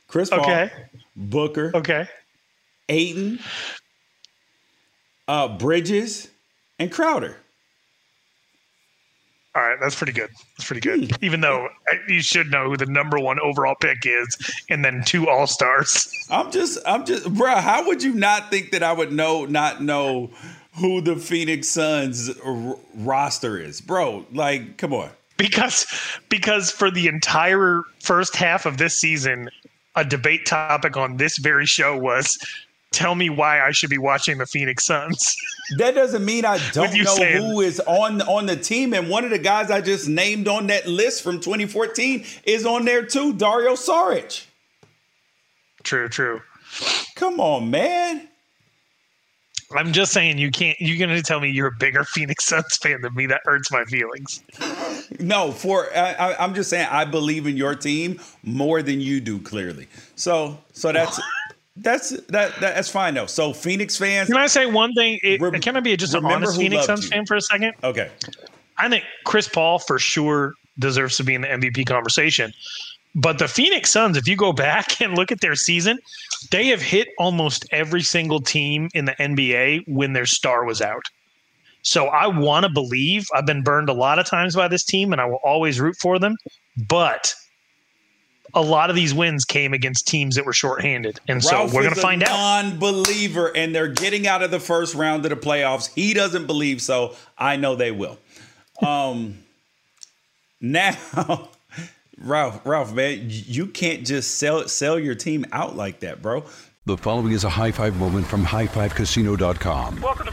[0.09, 0.41] Chris Paul.
[0.41, 0.71] Okay.
[1.15, 1.71] Booker.
[1.75, 2.09] Okay.
[2.89, 3.39] Ayton.
[5.29, 6.31] Uh, Bridges
[6.79, 7.37] and Crowder.
[9.55, 10.31] All right, that's pretty good.
[10.57, 11.17] That's pretty good.
[11.23, 14.37] Even though uh, you should know who the number one overall pick is,
[14.71, 16.13] and then two All Stars.
[16.31, 17.57] I'm just, I'm just, bro.
[17.57, 20.31] How would you not think that I would know, not know
[20.77, 24.25] who the Phoenix Suns r- roster is, bro?
[24.33, 25.11] Like, come on.
[25.37, 25.85] because
[26.29, 29.51] because for the entire first half of this season,
[29.97, 32.39] a debate topic on this very show was
[32.93, 35.37] tell me why I should be watching the Phoenix Suns.
[35.79, 38.93] That doesn't mean I don't know saying- who is on on the team.
[38.93, 42.85] And one of the guys I just named on that list from 2014 is on
[42.85, 44.47] there too, Dario Saric.
[45.85, 46.41] True, true.
[47.15, 48.27] Come on, man.
[49.77, 53.01] I'm just saying you can't you're gonna tell me you're a bigger Phoenix Suns fan
[53.03, 53.27] than me.
[53.27, 54.43] That hurts my feelings.
[55.21, 59.21] No, for I, I, I'm just saying I believe in your team more than you
[59.21, 59.39] do.
[59.39, 59.87] Clearly,
[60.17, 61.21] so so that's
[61.83, 63.27] that's that that's fine though.
[63.27, 65.19] So Phoenix fans, Can I say one thing?
[65.23, 67.75] It, Rem- can I be just an remember honest Phoenix Suns fan for a second?
[67.85, 68.11] okay,
[68.79, 72.53] I think Chris Paul for sure deserves to be in the MVP conversation.
[73.15, 75.99] But the Phoenix Suns, if you go back and look at their season,
[76.51, 81.03] they have hit almost every single team in the NBA when their star was out.
[81.83, 85.13] So I want to believe I've been burned a lot of times by this team
[85.13, 86.37] and I will always root for them.
[86.89, 87.35] But
[88.55, 91.21] a lot of these wins came against teams that were shorthanded.
[91.29, 92.31] And so Ralph we're going to find out.
[92.31, 95.93] Non-believer, and they're getting out of the first round of the playoffs.
[95.95, 97.15] He doesn't believe so.
[97.39, 98.19] I know they will.
[98.83, 99.39] Um,
[100.61, 100.97] now,
[102.19, 106.45] Ralph, Ralph, man, you can't just sell sell your team out like that, bro.
[106.87, 110.01] The following is a high five moment from highfivecasino.com.
[110.01, 110.33] Welcome to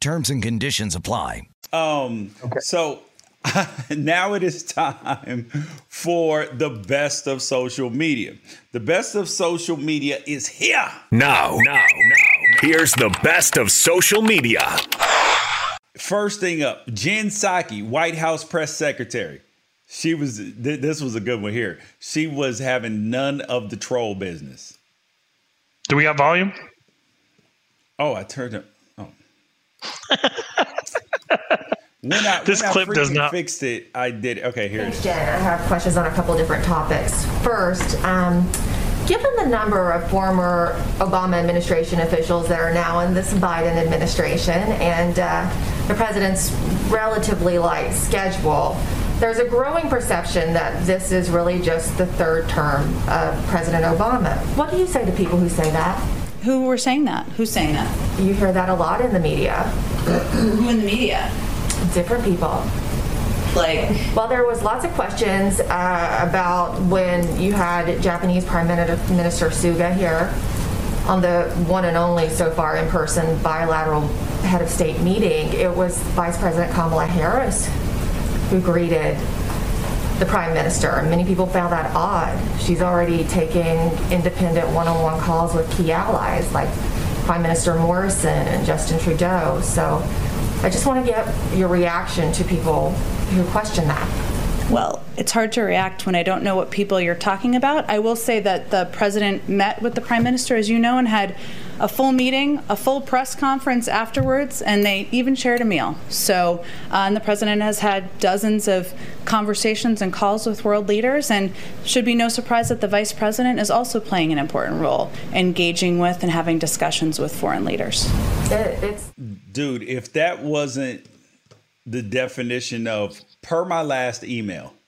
[0.00, 1.48] Terms and conditions apply.
[1.72, 2.60] Um, okay.
[2.60, 3.02] so
[3.90, 5.50] now it is time
[5.88, 8.34] for the best of social media.
[8.72, 10.88] The best of social media is here.
[11.10, 11.84] Now, now, now,
[12.60, 14.78] here's the best of social media.
[15.96, 19.40] First thing up, Jen Psaki, White House press secretary.
[19.88, 21.80] She was th- this was a good one here.
[21.98, 24.78] She was having none of the troll business.
[25.88, 26.52] Do we have volume?
[27.98, 28.66] Oh, I turned it.
[32.02, 33.88] When I, This when I clip does not fixed it.
[33.94, 34.38] I did.
[34.38, 35.02] Okay, here Thanks.
[35.02, 35.18] Jen.
[35.18, 37.24] I have questions on a couple different topics.
[37.42, 38.48] First, um,
[39.08, 44.52] given the number of former Obama administration officials that are now in this Biden administration
[44.52, 45.50] and uh,
[45.88, 46.52] the president's
[46.88, 48.76] relatively light schedule,
[49.18, 54.36] there's a growing perception that this is really just the third term of President Obama.
[54.56, 56.17] What do you say to people who say that?
[56.42, 57.26] Who were saying that?
[57.30, 58.20] Who's saying that?
[58.20, 59.62] You hear that a lot in the media.
[60.04, 61.30] Who in the media?
[61.94, 62.64] Different people.
[63.56, 69.46] Like, well, there was lots of questions uh, about when you had Japanese Prime Minister
[69.46, 70.32] Suga here
[71.08, 74.06] on the one and only so far in person bilateral
[74.42, 75.52] head of state meeting.
[75.54, 77.66] It was Vice President Kamala Harris
[78.50, 79.16] who greeted
[80.18, 81.02] the prime minister.
[81.02, 82.36] Many people found that odd.
[82.60, 83.76] She's already taking
[84.10, 86.68] independent one on one calls with key allies like
[87.24, 89.60] Prime Minister Morrison and Justin Trudeau.
[89.62, 90.02] So
[90.62, 92.90] I just want to get your reaction to people
[93.30, 94.70] who question that.
[94.70, 97.88] Well, it's hard to react when I don't know what people you're talking about.
[97.88, 101.08] I will say that the president met with the prime minister, as you know, and
[101.08, 101.36] had
[101.80, 105.96] a full meeting, a full press conference afterwards, and they even shared a meal.
[106.08, 108.92] So, uh, and the president has had dozens of
[109.24, 111.52] conversations and calls with world leaders, and
[111.84, 115.98] should be no surprise that the vice president is also playing an important role, engaging
[115.98, 118.08] with and having discussions with foreign leaders.
[118.50, 119.12] it's
[119.52, 119.82] dude.
[119.82, 121.06] If that wasn't
[121.88, 124.74] the definition of per my last email.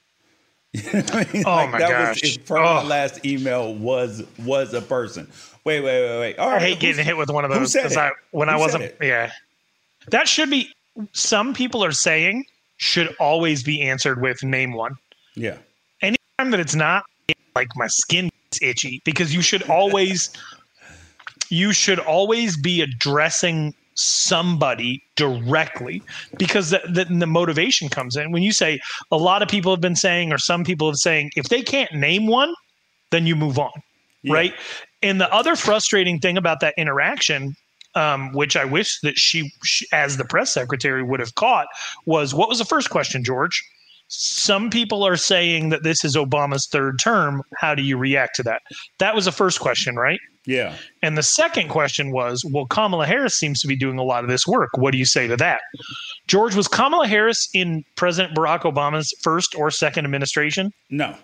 [0.72, 1.42] You know I mean?
[1.46, 2.22] Oh like my that gosh!
[2.22, 2.62] Was, if per oh.
[2.62, 5.26] my last email was was a person.
[5.70, 6.38] Wait, wait, wait, wait.
[6.40, 7.96] All I right, hate getting hit with one of those because?
[7.96, 8.92] I when Who I wasn't.
[9.00, 9.30] Yeah,
[10.08, 10.68] that should be.
[11.12, 12.44] Some people are saying
[12.78, 14.96] should always be answered with name one.
[15.36, 15.58] Yeah.
[16.02, 17.04] Anytime that it's not,
[17.54, 20.30] like my skin is itchy because you should always,
[21.50, 26.02] you should always be addressing somebody directly
[26.36, 28.80] because the, the, the motivation comes in when you say
[29.12, 31.92] a lot of people have been saying or some people have saying if they can't
[31.92, 32.54] name one
[33.10, 33.70] then you move on
[34.28, 34.54] right
[35.02, 37.54] and the other frustrating thing about that interaction
[37.94, 41.66] um, which i wish that she, she as the press secretary would have caught
[42.06, 43.62] was what was the first question george
[44.12, 48.42] some people are saying that this is obama's third term how do you react to
[48.42, 48.62] that
[48.98, 50.74] that was the first question right Yeah.
[51.02, 54.30] and the second question was, well, Kamala Harris seems to be doing a lot of
[54.30, 54.70] this work.
[54.76, 55.60] What do you say to that?
[56.26, 60.72] George, was Kamala Harris in President Barack Obama's first or second administration?
[60.88, 61.14] No.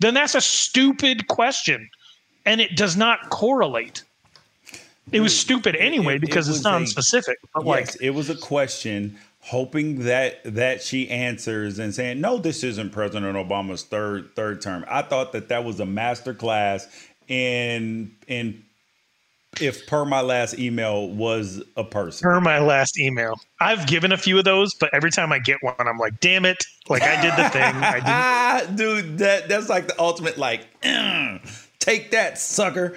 [0.00, 1.88] Then that's a stupid question.
[2.46, 4.02] And it does not correlate.
[5.12, 7.38] It was stupid anyway It- it because was it's a- non-specific.
[7.54, 12.38] But yes, like, it was a question, hoping that that she answers and saying, "No,
[12.38, 16.88] this isn't President Obama's third third term." I thought that that was a master class
[17.28, 18.62] in in
[19.60, 22.22] if per my last email was a person.
[22.24, 25.62] per my last email, I've given a few of those, but every time I get
[25.62, 26.64] one, I'm like, damn it!
[26.88, 27.62] Like I did the thing.
[27.62, 31.40] I didn't Ah, dude, that that's like the ultimate like "Mm,
[31.84, 32.96] take that sucker.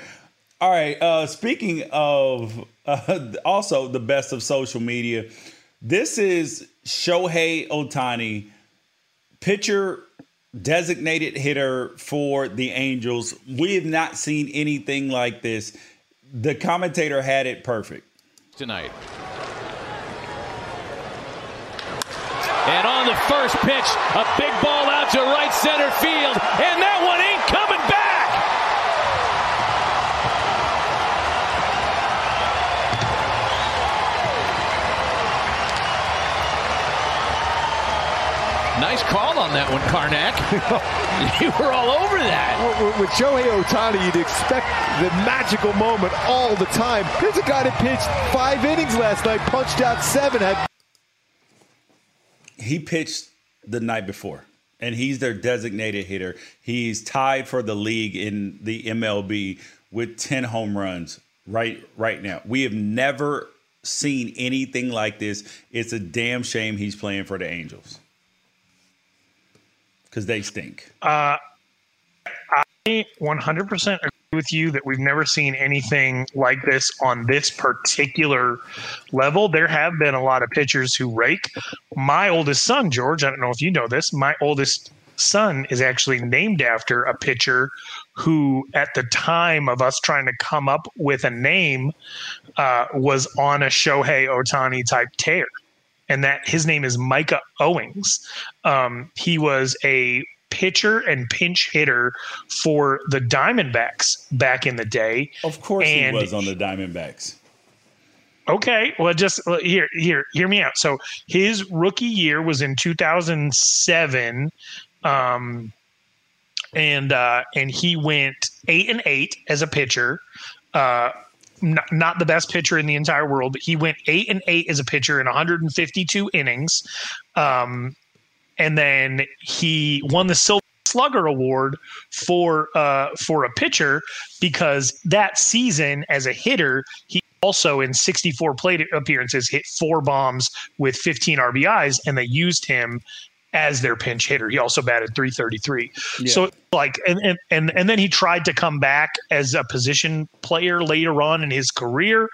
[0.59, 5.29] All right, uh speaking of uh, also the best of social media,
[5.81, 8.49] this is Shohei Ohtani,
[9.39, 10.03] pitcher
[10.59, 13.35] designated hitter for the Angels.
[13.47, 15.77] We have not seen anything like this.
[16.33, 18.07] The commentator had it perfect.
[18.57, 18.91] tonight.
[22.67, 23.85] And on the first pitch,
[24.15, 27.97] a big ball out to right center field, and that one ain't coming back.
[38.79, 40.37] Nice call on that one, Karnak.
[41.41, 42.53] you were all over that.
[42.83, 44.67] With- With Shohei Ohtani, you'd expect
[45.01, 47.05] the magical moment all the time.
[47.19, 50.67] Here's a guy that pitched five innings last night, punched out seven, had
[52.57, 53.29] he pitched
[53.67, 54.43] the night before
[54.79, 59.59] and he's their designated hitter he's tied for the league in the mlb
[59.91, 63.47] with 10 home runs right right now we have never
[63.83, 67.99] seen anything like this it's a damn shame he's playing for the angels
[70.17, 71.37] because they stink Uh,
[72.87, 78.57] I 100% agree with you that we've never seen anything like this on this particular
[79.11, 79.47] level.
[79.47, 81.51] There have been a lot of pitchers who rake.
[81.95, 85.81] My oldest son, George, I don't know if you know this, my oldest son is
[85.81, 87.69] actually named after a pitcher
[88.13, 91.91] who, at the time of us trying to come up with a name,
[92.57, 95.45] uh, was on a Shohei Ohtani type tear
[96.09, 98.19] and that his name is Micah Owings.
[98.63, 102.13] Um, he was a pitcher and pinch hitter
[102.49, 105.29] for the Diamondbacks back in the day.
[105.43, 107.35] of course and he was on the diamondbacks
[108.49, 110.77] Okay, well, just here, here, hear me out.
[110.77, 110.97] So
[111.27, 114.51] his rookie year was in 2007,
[115.03, 115.73] um,
[116.73, 120.21] and uh, and he went eight and eight as a pitcher.
[120.73, 121.11] Uh,
[121.61, 124.69] not, not the best pitcher in the entire world, but he went eight and eight
[124.69, 126.83] as a pitcher in 152 innings.
[127.35, 127.95] Um,
[128.57, 131.77] and then he won the Silver Slugger Award
[132.11, 134.01] for uh, for a pitcher
[134.39, 140.49] because that season as a hitter he also in 64 plate appearances hit four bombs
[140.79, 142.99] with 15 RBIs and they used him
[143.53, 144.49] as their pinch hitter.
[144.49, 145.91] He also batted 333.
[146.19, 146.31] Yeah.
[146.31, 150.27] So like and, and and and then he tried to come back as a position
[150.41, 152.29] player later on in his career.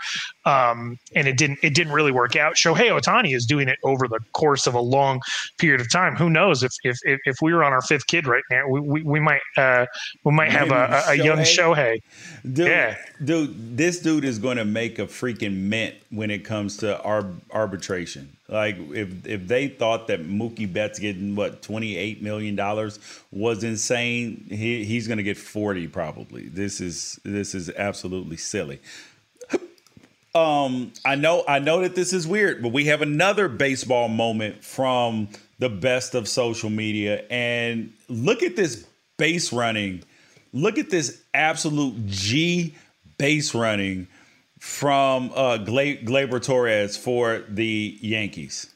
[0.45, 2.55] Um, and it didn't it didn't really work out.
[2.55, 5.22] Shohei Ohtani is doing it over the course of a long
[5.59, 6.16] period of time.
[6.16, 8.80] Who knows if if if, if we were on our fifth kid right now, we
[8.80, 9.86] we, we might uh
[10.24, 12.01] we might have a, a, young Shohei.
[12.43, 12.97] Dude, Yeah.
[13.24, 17.39] dude, this dude is going to make a freaking mint when it comes to arb-
[17.51, 18.36] arbitration.
[18.54, 22.99] Like if if they thought that Mookie Betts getting what twenty eight million dollars
[23.32, 26.49] was insane, he he's going to get forty probably.
[26.49, 28.80] This is this is absolutely silly.
[30.36, 34.64] Um, I know I know that this is weird, but we have another baseball moment
[34.64, 38.86] from the best of social media, and look at this
[39.18, 40.04] base running.
[40.54, 42.76] Look at this absolute G
[43.18, 44.08] base running
[44.64, 48.74] from uh, Gla- Gleyber Torres for the Yankees.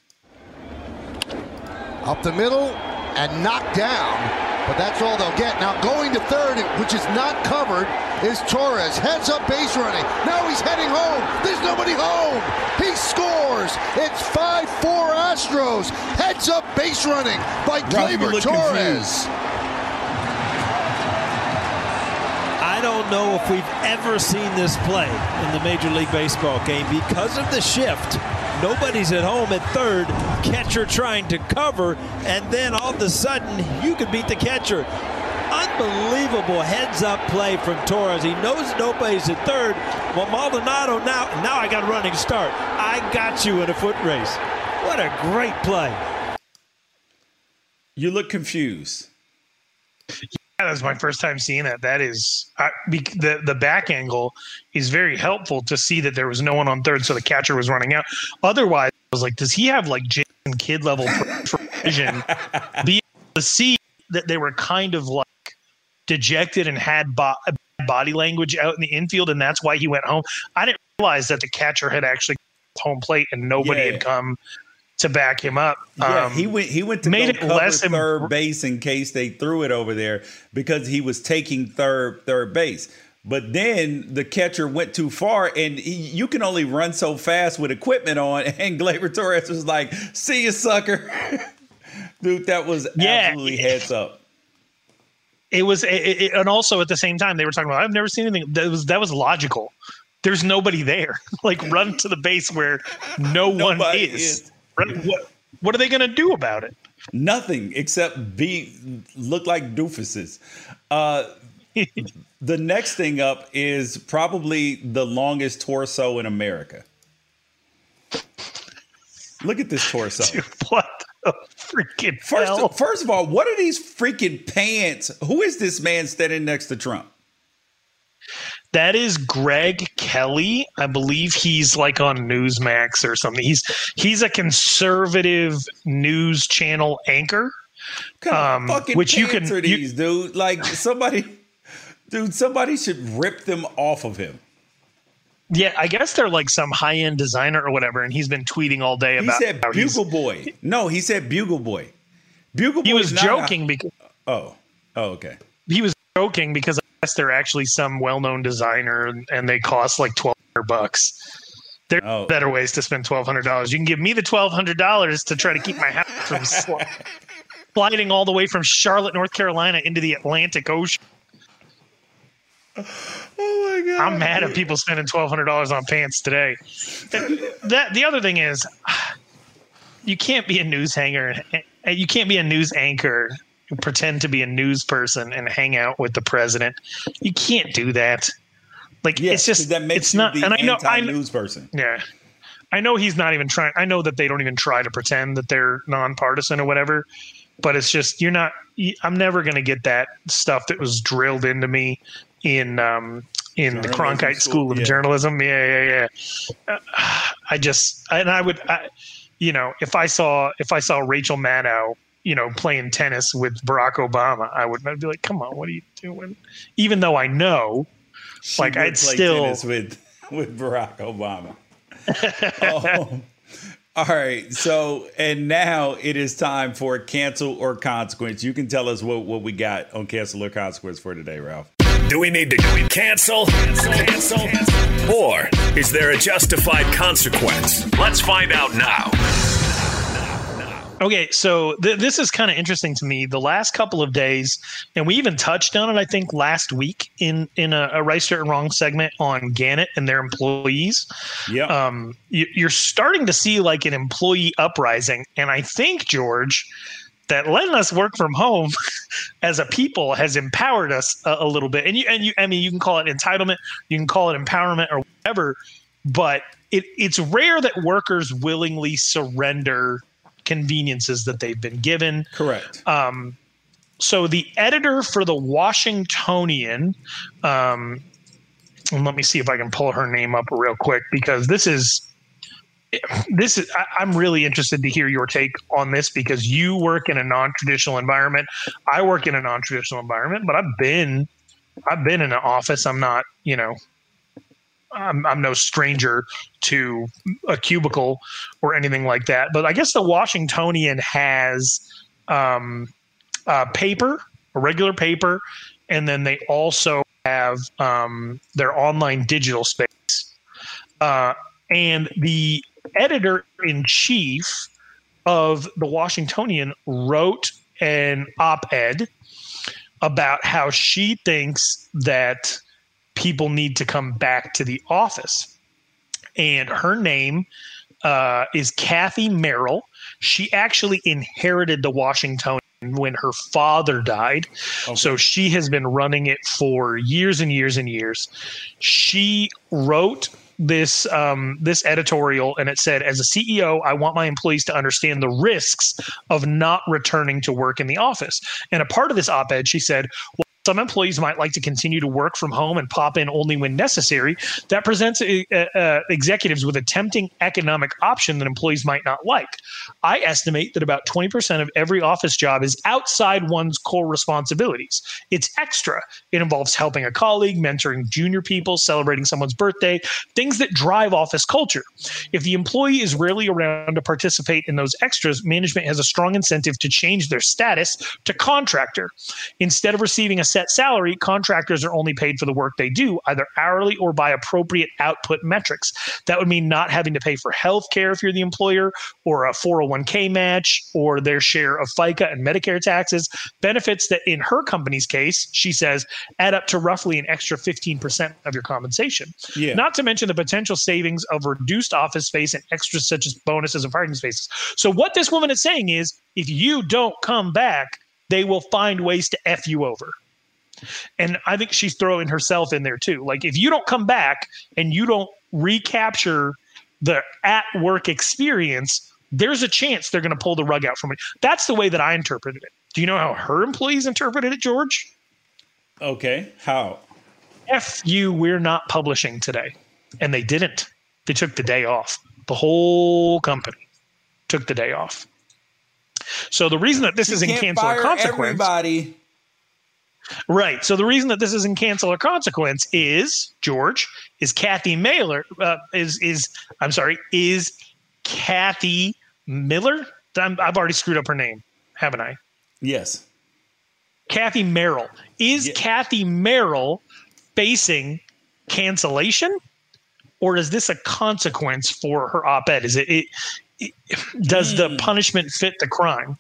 [2.03, 2.67] Up the middle
[3.15, 4.43] and knocked down.
[4.67, 5.57] But that's all they'll get.
[5.61, 7.87] Now going to third, which is not covered,
[8.21, 8.97] is Torres.
[8.97, 10.03] Heads up base running.
[10.27, 11.23] Now he's heading home.
[11.41, 12.43] There's nobody home.
[12.75, 13.71] He scores.
[13.95, 15.89] It's 5-4 Astros.
[16.19, 19.23] Heads up base running by Ralph, you Gleyber Torres.
[19.23, 19.46] confused.
[22.87, 27.37] Don't know if we've ever seen this play in the Major League Baseball game because
[27.37, 28.15] of the shift.
[28.63, 30.07] Nobody's at home at third,
[30.41, 34.85] catcher trying to cover, and then all of a sudden you can beat the catcher.
[35.51, 38.23] Unbelievable heads up play from Torres.
[38.23, 39.75] He knows nobody's at third.
[40.15, 42.53] Well, Maldonado now, now I got a running start.
[42.53, 44.33] I got you in a foot race.
[44.85, 45.93] What a great play.
[47.97, 49.09] You look confused.
[50.59, 51.81] That was my first time seeing that.
[51.81, 54.33] That is I, the the back angle
[54.73, 57.55] is very helpful to see that there was no one on third, so the catcher
[57.55, 58.05] was running out.
[58.41, 60.25] Otherwise, I was like, does he have like Jason
[60.57, 61.05] Kidd level
[61.83, 62.23] vision?
[62.85, 63.77] Be able to see
[64.09, 65.27] that they were kind of like
[66.07, 67.35] dejected and had bo-
[67.85, 70.23] body language out in the infield, and that's why he went home.
[70.55, 72.35] I didn't realize that the catcher had actually
[72.79, 73.91] home plate and nobody Yeah.
[73.91, 74.37] had come
[74.97, 75.77] to back him up.
[75.97, 76.67] Yeah, Um, he went.
[76.67, 79.63] He went to made go it cover less im- third base in case they threw
[79.63, 80.23] it over there
[80.53, 82.87] because he was taking third third base.
[83.25, 87.59] But then the catcher went too far, and he, you can only run so fast
[87.59, 88.43] with equipment on.
[88.59, 91.11] And Gleyber Torres was like, "See you, sucker."
[92.21, 94.21] Dude, that was absolutely heads up.
[95.51, 97.93] it was it, it, and also at the same time they were talking about i've
[97.93, 99.71] never seen anything that was that was logical
[100.23, 102.79] there's nobody there like run to the base where
[103.19, 104.51] no one is, is.
[104.77, 106.75] What, what are they going to do about it
[107.13, 108.73] Nothing except be
[109.15, 110.39] look like doofuses.
[110.91, 111.23] Uh,
[112.41, 116.83] the next thing up is probably the longest torso in America.
[119.43, 120.41] Look at this torso.
[120.69, 120.89] what
[121.23, 122.69] the freaking First, hell?
[122.69, 125.11] first of all, what are these freaking pants?
[125.23, 127.11] Who is this man standing next to Trump?
[128.73, 133.63] That is greg kelly i believe he's like on newsmax or something he's
[133.95, 135.55] he's a conservative
[135.85, 137.51] news channel anchor
[138.29, 140.35] um, Fucking which you can are you- dude?
[140.35, 141.23] Like somebody,
[142.09, 144.39] dude, somebody should rip them off of him.
[145.49, 148.97] yeah i guess they're like some high-end designer or whatever and he's been tweeting all
[148.97, 150.45] day He about said how he's- Bugle Boy.
[150.61, 151.89] No, he said Bugle Boy.
[152.55, 152.87] Bugle Boy.
[152.87, 153.91] he was joking a- because
[154.25, 154.55] oh,
[154.97, 155.37] oh, okay.
[155.67, 156.77] he was joking because
[157.15, 161.13] they're actually some well-known designer and, and they cost like twelve hundred bucks.
[161.89, 162.07] There oh.
[162.07, 162.27] are Oh.
[162.27, 163.71] better ways to spend twelve hundred dollars.
[163.71, 166.37] You can give me the twelve hundred dollars to try to keep my house from
[166.43, 166.87] sli-
[167.73, 171.01] sliding all the way from Charlotte, North Carolina, into the Atlantic Ocean.
[172.77, 172.83] Oh
[173.39, 174.01] my god!
[174.01, 176.55] I'm mad at people spending twelve hundred dollars on pants today.
[177.63, 178.65] That the other thing is,
[180.03, 181.35] you can't be a news hanger.
[181.53, 183.29] Eh, eh, you can't be a news anchor.
[183.81, 186.75] Pretend to be a news person and hang out with the president.
[187.19, 188.29] You can't do that.
[189.03, 190.35] Like Yes, it's just that makes it's not.
[190.35, 191.69] and I know I know, anti-news person.
[191.73, 192.01] yeah.
[192.71, 193.71] I know he's not even trying.
[193.75, 197.05] I know that they don't even try to pretend that they're nonpartisan or whatever.
[197.61, 198.51] But it's just you're not.
[199.03, 201.99] I'm never going to get that stuff that was drilled into me
[202.43, 203.23] in um,
[203.55, 204.83] in the Cronkite school, School of yeah.
[204.85, 205.41] Journalism.
[205.41, 206.07] Yeah, yeah,
[206.67, 206.75] yeah.
[206.75, 206.79] Uh,
[207.49, 208.89] I just and I would, I,
[209.39, 211.95] you know, if I saw if I saw Rachel Maddow,
[212.27, 215.69] you know, playing tennis with Barack Obama, I would I'd be like, come on, what
[215.69, 216.35] are you doing?
[216.75, 217.87] Even though I know,
[218.41, 219.97] She like would I'd play still tennis with
[220.29, 221.55] with Barack Obama.
[222.99, 223.23] um,
[223.95, 224.53] All right.
[224.53, 228.43] So, and now it is time for cancel or consequence.
[228.43, 231.71] You can tell us what, what we got on cancel or consequence for today, Ralph.
[232.09, 232.57] Do we need to
[232.89, 233.45] cancel?
[233.45, 233.93] Cancel?
[233.93, 235.15] Cancel?
[235.15, 237.89] Or is there a justified consequence?
[237.97, 239.56] Let's find out now.
[240.99, 243.25] Okay, so th- this is kind of interesting to me.
[243.25, 244.57] The last couple of days,
[244.95, 248.21] and we even touched on it, I think, last week in in a, a right,
[248.21, 251.05] straight, and wrong segment on Gannett and their employees.
[251.51, 256.65] Yeah, um, you, you're starting to see like an employee uprising, and I think George
[257.27, 258.71] that letting us work from home
[259.41, 261.85] as a people has empowered us a, a, little bit.
[261.85, 263.57] And you and you, I mean, you can call it entitlement,
[263.89, 265.55] you can call it empowerment, or whatever,
[266.05, 266.41] but
[266.71, 270.01] it, it's rare that workers willingly surrender
[270.47, 272.25] conveniences that they've been given.
[272.33, 272.81] Correct.
[272.87, 273.37] Um,
[273.99, 276.95] so the editor for the Washingtonian,
[277.43, 278.01] um,
[278.91, 281.67] and let me see if I can pull her name up real quick because this
[281.67, 282.01] is
[283.35, 287.09] this is I, am really interested to hear your take on this because you work
[287.09, 288.47] in a non-traditional environment.
[288.91, 291.27] I work in a non-traditional environment, but I've been
[291.91, 292.85] I've been in an office.
[292.85, 293.75] I'm not, you know,
[294.91, 296.25] I'm, I'm no stranger
[296.61, 297.07] to
[297.47, 298.19] a cubicle
[298.61, 299.49] or anything like that.
[299.53, 301.79] But I guess the Washingtonian has
[302.27, 302.87] um,
[303.45, 304.21] uh, paper,
[304.55, 305.41] a regular paper,
[305.89, 310.35] and then they also have um, their online digital space.
[311.01, 311.33] Uh,
[311.69, 312.63] and the
[312.95, 314.45] editor in chief
[315.25, 317.51] of the Washingtonian wrote
[317.81, 319.07] an op ed
[320.01, 322.59] about how she thinks that
[323.17, 325.57] people need to come back to the office.
[326.37, 327.47] And her name
[328.03, 329.81] uh, is Cathy Merrill.
[330.19, 334.47] She actually inherited the Washington when her father died.
[334.87, 334.95] Okay.
[334.95, 338.27] So she has been running it for years and years and years.
[338.79, 340.29] She wrote
[340.59, 344.75] this um, this editorial and it said as a ceo i want my employees to
[344.75, 345.93] understand the risks
[346.31, 348.41] of not returning to work in the office
[348.71, 352.01] and a part of this op-ed she said well, some employees might like to continue
[352.01, 354.35] to work from home and pop in only when necessary.
[354.67, 359.47] That presents uh, uh, executives with a tempting economic option that employees might not like.
[360.03, 365.01] I estimate that about 20% of every office job is outside one's core responsibilities.
[365.31, 366.01] It's extra.
[366.33, 370.01] It involves helping a colleague, mentoring junior people, celebrating someone's birthday,
[370.35, 371.85] things that drive office culture.
[372.33, 376.35] If the employee is rarely around to participate in those extras, management has a strong
[376.35, 377.95] incentive to change their status
[378.25, 379.11] to contractor.
[379.61, 383.19] Instead of receiving a set salary, contractors are only paid for the work they do,
[383.27, 385.93] either hourly or by appropriate output metrics.
[386.25, 388.91] That would mean not having to pay for health care if you're the employer,
[389.23, 393.29] or a 401k match, or their share of FICA and Medicare taxes.
[393.61, 396.07] Benefits that, in her company's case, she says,
[396.39, 399.29] add up to roughly an extra 15% of your compensation.
[399.55, 399.75] Yeah.
[399.75, 403.83] Not to mention the potential savings of reduced office space and extras such as bonuses
[403.83, 404.49] and parking spaces.
[404.75, 409.01] So, what this woman is saying is if you don't come back, they will find
[409.01, 410.11] ways to F you over.
[411.17, 413.23] And I think she's throwing herself in there too.
[413.25, 416.53] Like if you don't come back and you don't recapture
[417.01, 421.11] the at work experience, there's a chance they're going to pull the rug out from
[421.11, 421.19] it.
[421.41, 422.71] That's the way that I interpreted it.
[422.93, 425.11] Do you know how her employees interpreted it, George?
[426.01, 426.51] Okay.
[426.59, 426.99] How?
[427.67, 429.75] F you, we're not publishing today.
[430.21, 430.87] And they didn't.
[431.25, 432.17] They took the day off.
[432.47, 433.87] The whole company
[434.47, 435.27] took the day off.
[436.49, 438.59] So the reason that this you is in cancel or consequence.
[438.61, 439.15] Everybody.
[440.47, 440.83] Right.
[440.83, 444.07] So the reason that this isn't cancel or consequence is George
[444.39, 446.47] is Kathy Mailer uh, is is
[446.81, 447.77] I'm sorry is
[448.23, 449.15] Kathy
[449.47, 450.05] Miller.
[450.37, 451.63] i have already screwed up her name,
[451.93, 452.35] haven't I?
[452.81, 453.25] Yes.
[454.29, 455.09] Cathy Merrill
[455.39, 455.73] is yeah.
[455.75, 457.01] Cathy Merrill
[457.55, 458.19] facing
[458.67, 459.57] cancellation,
[460.41, 462.83] or is this a consequence for her op-ed?
[462.83, 463.25] Is it, it,
[463.79, 463.93] it
[464.41, 464.77] does mm.
[464.77, 464.97] the hmm.
[464.97, 466.37] punishment fit the crime?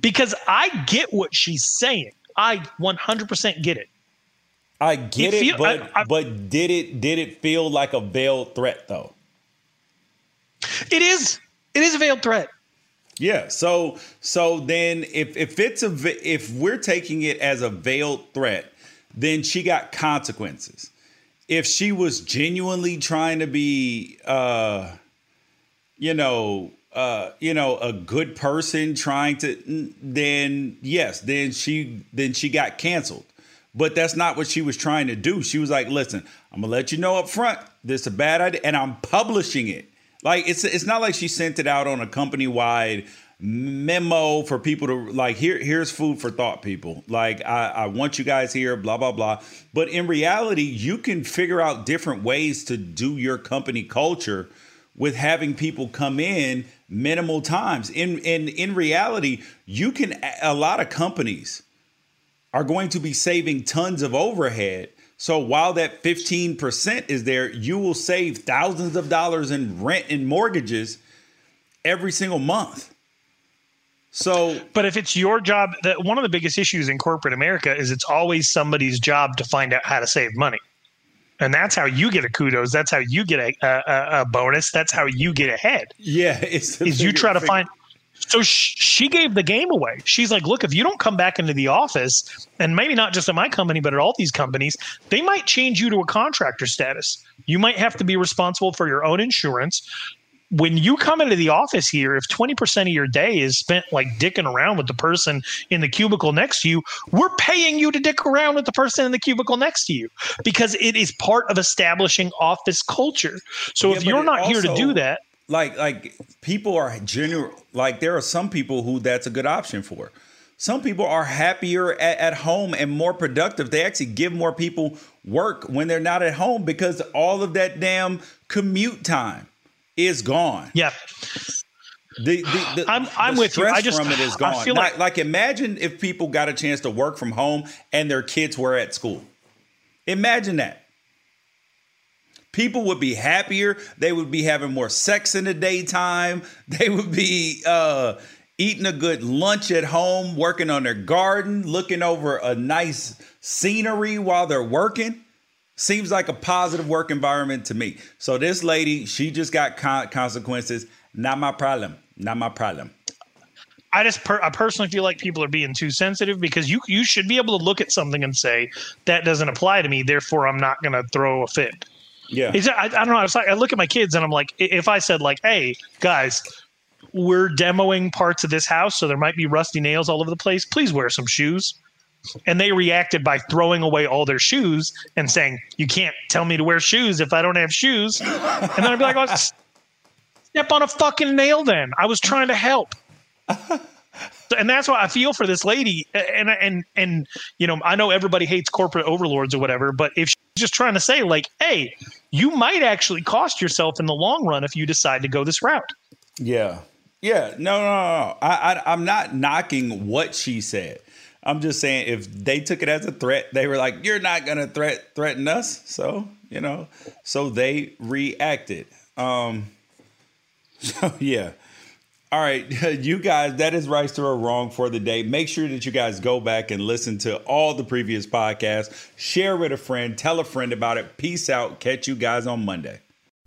[0.00, 3.88] Because I get what she's saying I 100% get it.
[4.80, 7.94] I get it, feel, it but I, I, but did it did it feel like
[7.94, 9.12] a veiled threat though?
[10.90, 11.40] It is.
[11.74, 12.48] It is a veiled threat.
[13.18, 13.48] Yeah.
[13.48, 15.92] So so then if if it's a
[16.24, 18.72] if we're taking it as a veiled threat,
[19.14, 20.90] then she got consequences.
[21.48, 24.92] If she was genuinely trying to be uh
[25.96, 32.32] you know uh, you know, a good person trying to, then yes, then she then
[32.32, 33.24] she got canceled.
[33.74, 35.42] But that's not what she was trying to do.
[35.42, 37.58] She was like, "Listen, I'm gonna let you know up front.
[37.84, 39.90] This is a bad idea, and I'm publishing it.
[40.22, 43.06] Like it's it's not like she sent it out on a company wide
[43.38, 45.36] memo for people to like.
[45.36, 47.04] Here here's food for thought, people.
[47.06, 48.76] Like I, I want you guys here.
[48.76, 49.42] Blah blah blah.
[49.74, 54.48] But in reality, you can figure out different ways to do your company culture
[54.98, 57.88] with having people come in minimal times.
[57.88, 61.62] In in in reality, you can a lot of companies
[62.52, 64.90] are going to be saving tons of overhead.
[65.20, 70.26] So while that 15% is there, you will save thousands of dollars in rent and
[70.26, 70.98] mortgages
[71.84, 72.94] every single month.
[74.12, 77.76] So, but if it's your job, that one of the biggest issues in corporate America
[77.76, 80.58] is it's always somebody's job to find out how to save money,
[81.40, 82.72] and that's how you get a kudos.
[82.72, 84.70] That's how you get a, a, a bonus.
[84.70, 85.88] That's how you get ahead.
[85.98, 87.68] Yeah, it's is you try to find.
[88.20, 90.00] So she gave the game away.
[90.04, 93.28] She's like, look, if you don't come back into the office, and maybe not just
[93.28, 94.76] at my company, but at all these companies,
[95.08, 97.24] they might change you to a contractor status.
[97.46, 99.88] You might have to be responsible for your own insurance
[100.50, 104.06] when you come into the office here, if 20% of your day is spent like
[104.18, 107.98] dicking around with the person in the cubicle next to you, we're paying you to
[107.98, 110.08] dick around with the person in the cubicle next to you
[110.44, 113.38] because it is part of establishing office culture.
[113.74, 118.00] So Yeah, if you're not here to do that, like like people are general like
[118.00, 120.12] there are some people who that's a good option for.
[120.60, 123.70] Some people are happier at, at home and more productive.
[123.70, 127.78] They actually give more people work when they're not at home because all of that
[127.78, 129.46] damn commute time
[129.98, 130.70] is gone.
[130.74, 130.92] Yeah
[132.20, 133.66] the, the, the, I'm- I'm the with you.
[133.66, 134.64] I stress just- from it is I gone.
[134.64, 138.10] feel like, like- like imagine if people got a chance to work from home and
[138.10, 139.22] their kids were at school.
[140.06, 140.82] Imagine that.
[142.52, 143.76] People would be happier.
[143.98, 146.42] They would be having more sex in the daytime.
[146.68, 148.14] They would be uh
[148.60, 154.18] eating a good lunch at home working on their garden looking over a nice scenery
[154.18, 155.24] while they're working
[155.80, 160.08] seems like a positive work environment to me so this lady she just got con-
[160.08, 162.90] consequences not my problem not my problem
[163.92, 167.04] I just per- I personally feel like people are being too sensitive because you you
[167.04, 168.70] should be able to look at something and say
[169.06, 171.86] that doesn't apply to me, therefore I'm not going to throw a fit.
[172.28, 173.20] yeah It's, I, I don't know.
[173.20, 175.74] It's like I look at my kids and I'm like, if I said like, "Hey
[176.00, 176.42] guys,
[177.14, 180.36] we're demoing parts of this house, so there might be rusty nails all over the
[180.36, 180.66] place.
[180.66, 181.74] Please wear some shoes."
[182.46, 186.56] And they reacted by throwing away all their shoes and saying, "You can't tell me
[186.56, 190.72] to wear shoes if I don't have shoes." And then I'd be like, well, "Step
[190.72, 192.94] on a fucking nail." Then I was trying to help.
[194.58, 196.06] and that's why I feel for this lady.
[196.14, 197.26] And and and
[197.58, 200.94] you know, I know everybody hates corporate overlords or whatever, but if she's just trying
[200.94, 201.94] to say like, hey,
[202.30, 205.62] you might actually cost yourself in the long run if you decide to go this
[205.62, 205.92] route.
[206.38, 206.80] Yeah.
[207.20, 207.54] Yeah.
[207.58, 207.84] No, no, no.
[207.84, 208.38] no.
[208.42, 211.00] I, I, I'm not knocking what she said.
[211.48, 214.44] I'm just saying if they took it as a threat, they were like, "You're not
[214.44, 216.88] gonna threat threaten us." So you know,
[217.24, 218.86] so they reacted.
[219.16, 219.66] Um.
[220.80, 221.50] So yeah.
[222.30, 222.70] All right,
[223.00, 225.24] you guys, that is right or wrong for the day.
[225.24, 229.08] Make sure that you guys go back and listen to all the previous podcasts.
[229.16, 230.16] Share with a friend.
[230.16, 231.16] Tell a friend about it.
[231.16, 231.80] Peace out.
[231.80, 233.00] Catch you guys on Monday.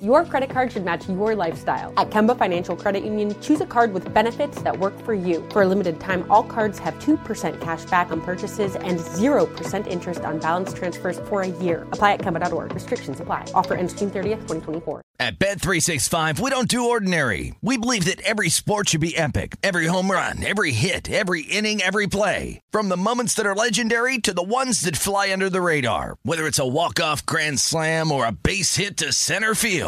[0.00, 1.92] Your credit card should match your lifestyle.
[1.96, 5.44] At Kemba Financial Credit Union, choose a card with benefits that work for you.
[5.50, 10.20] For a limited time, all cards have 2% cash back on purchases and 0% interest
[10.20, 11.82] on balance transfers for a year.
[11.90, 12.74] Apply at Kemba.org.
[12.74, 13.50] Restrictions apply.
[13.56, 15.02] Offer ends June 30th, 2024.
[15.20, 17.52] At Bet365, we don't do ordinary.
[17.60, 19.56] We believe that every sport should be epic.
[19.64, 22.60] Every home run, every hit, every inning, every play.
[22.70, 26.18] From the moments that are legendary to the ones that fly under the radar.
[26.22, 29.87] Whether it's a walk-off grand slam or a base hit to center field.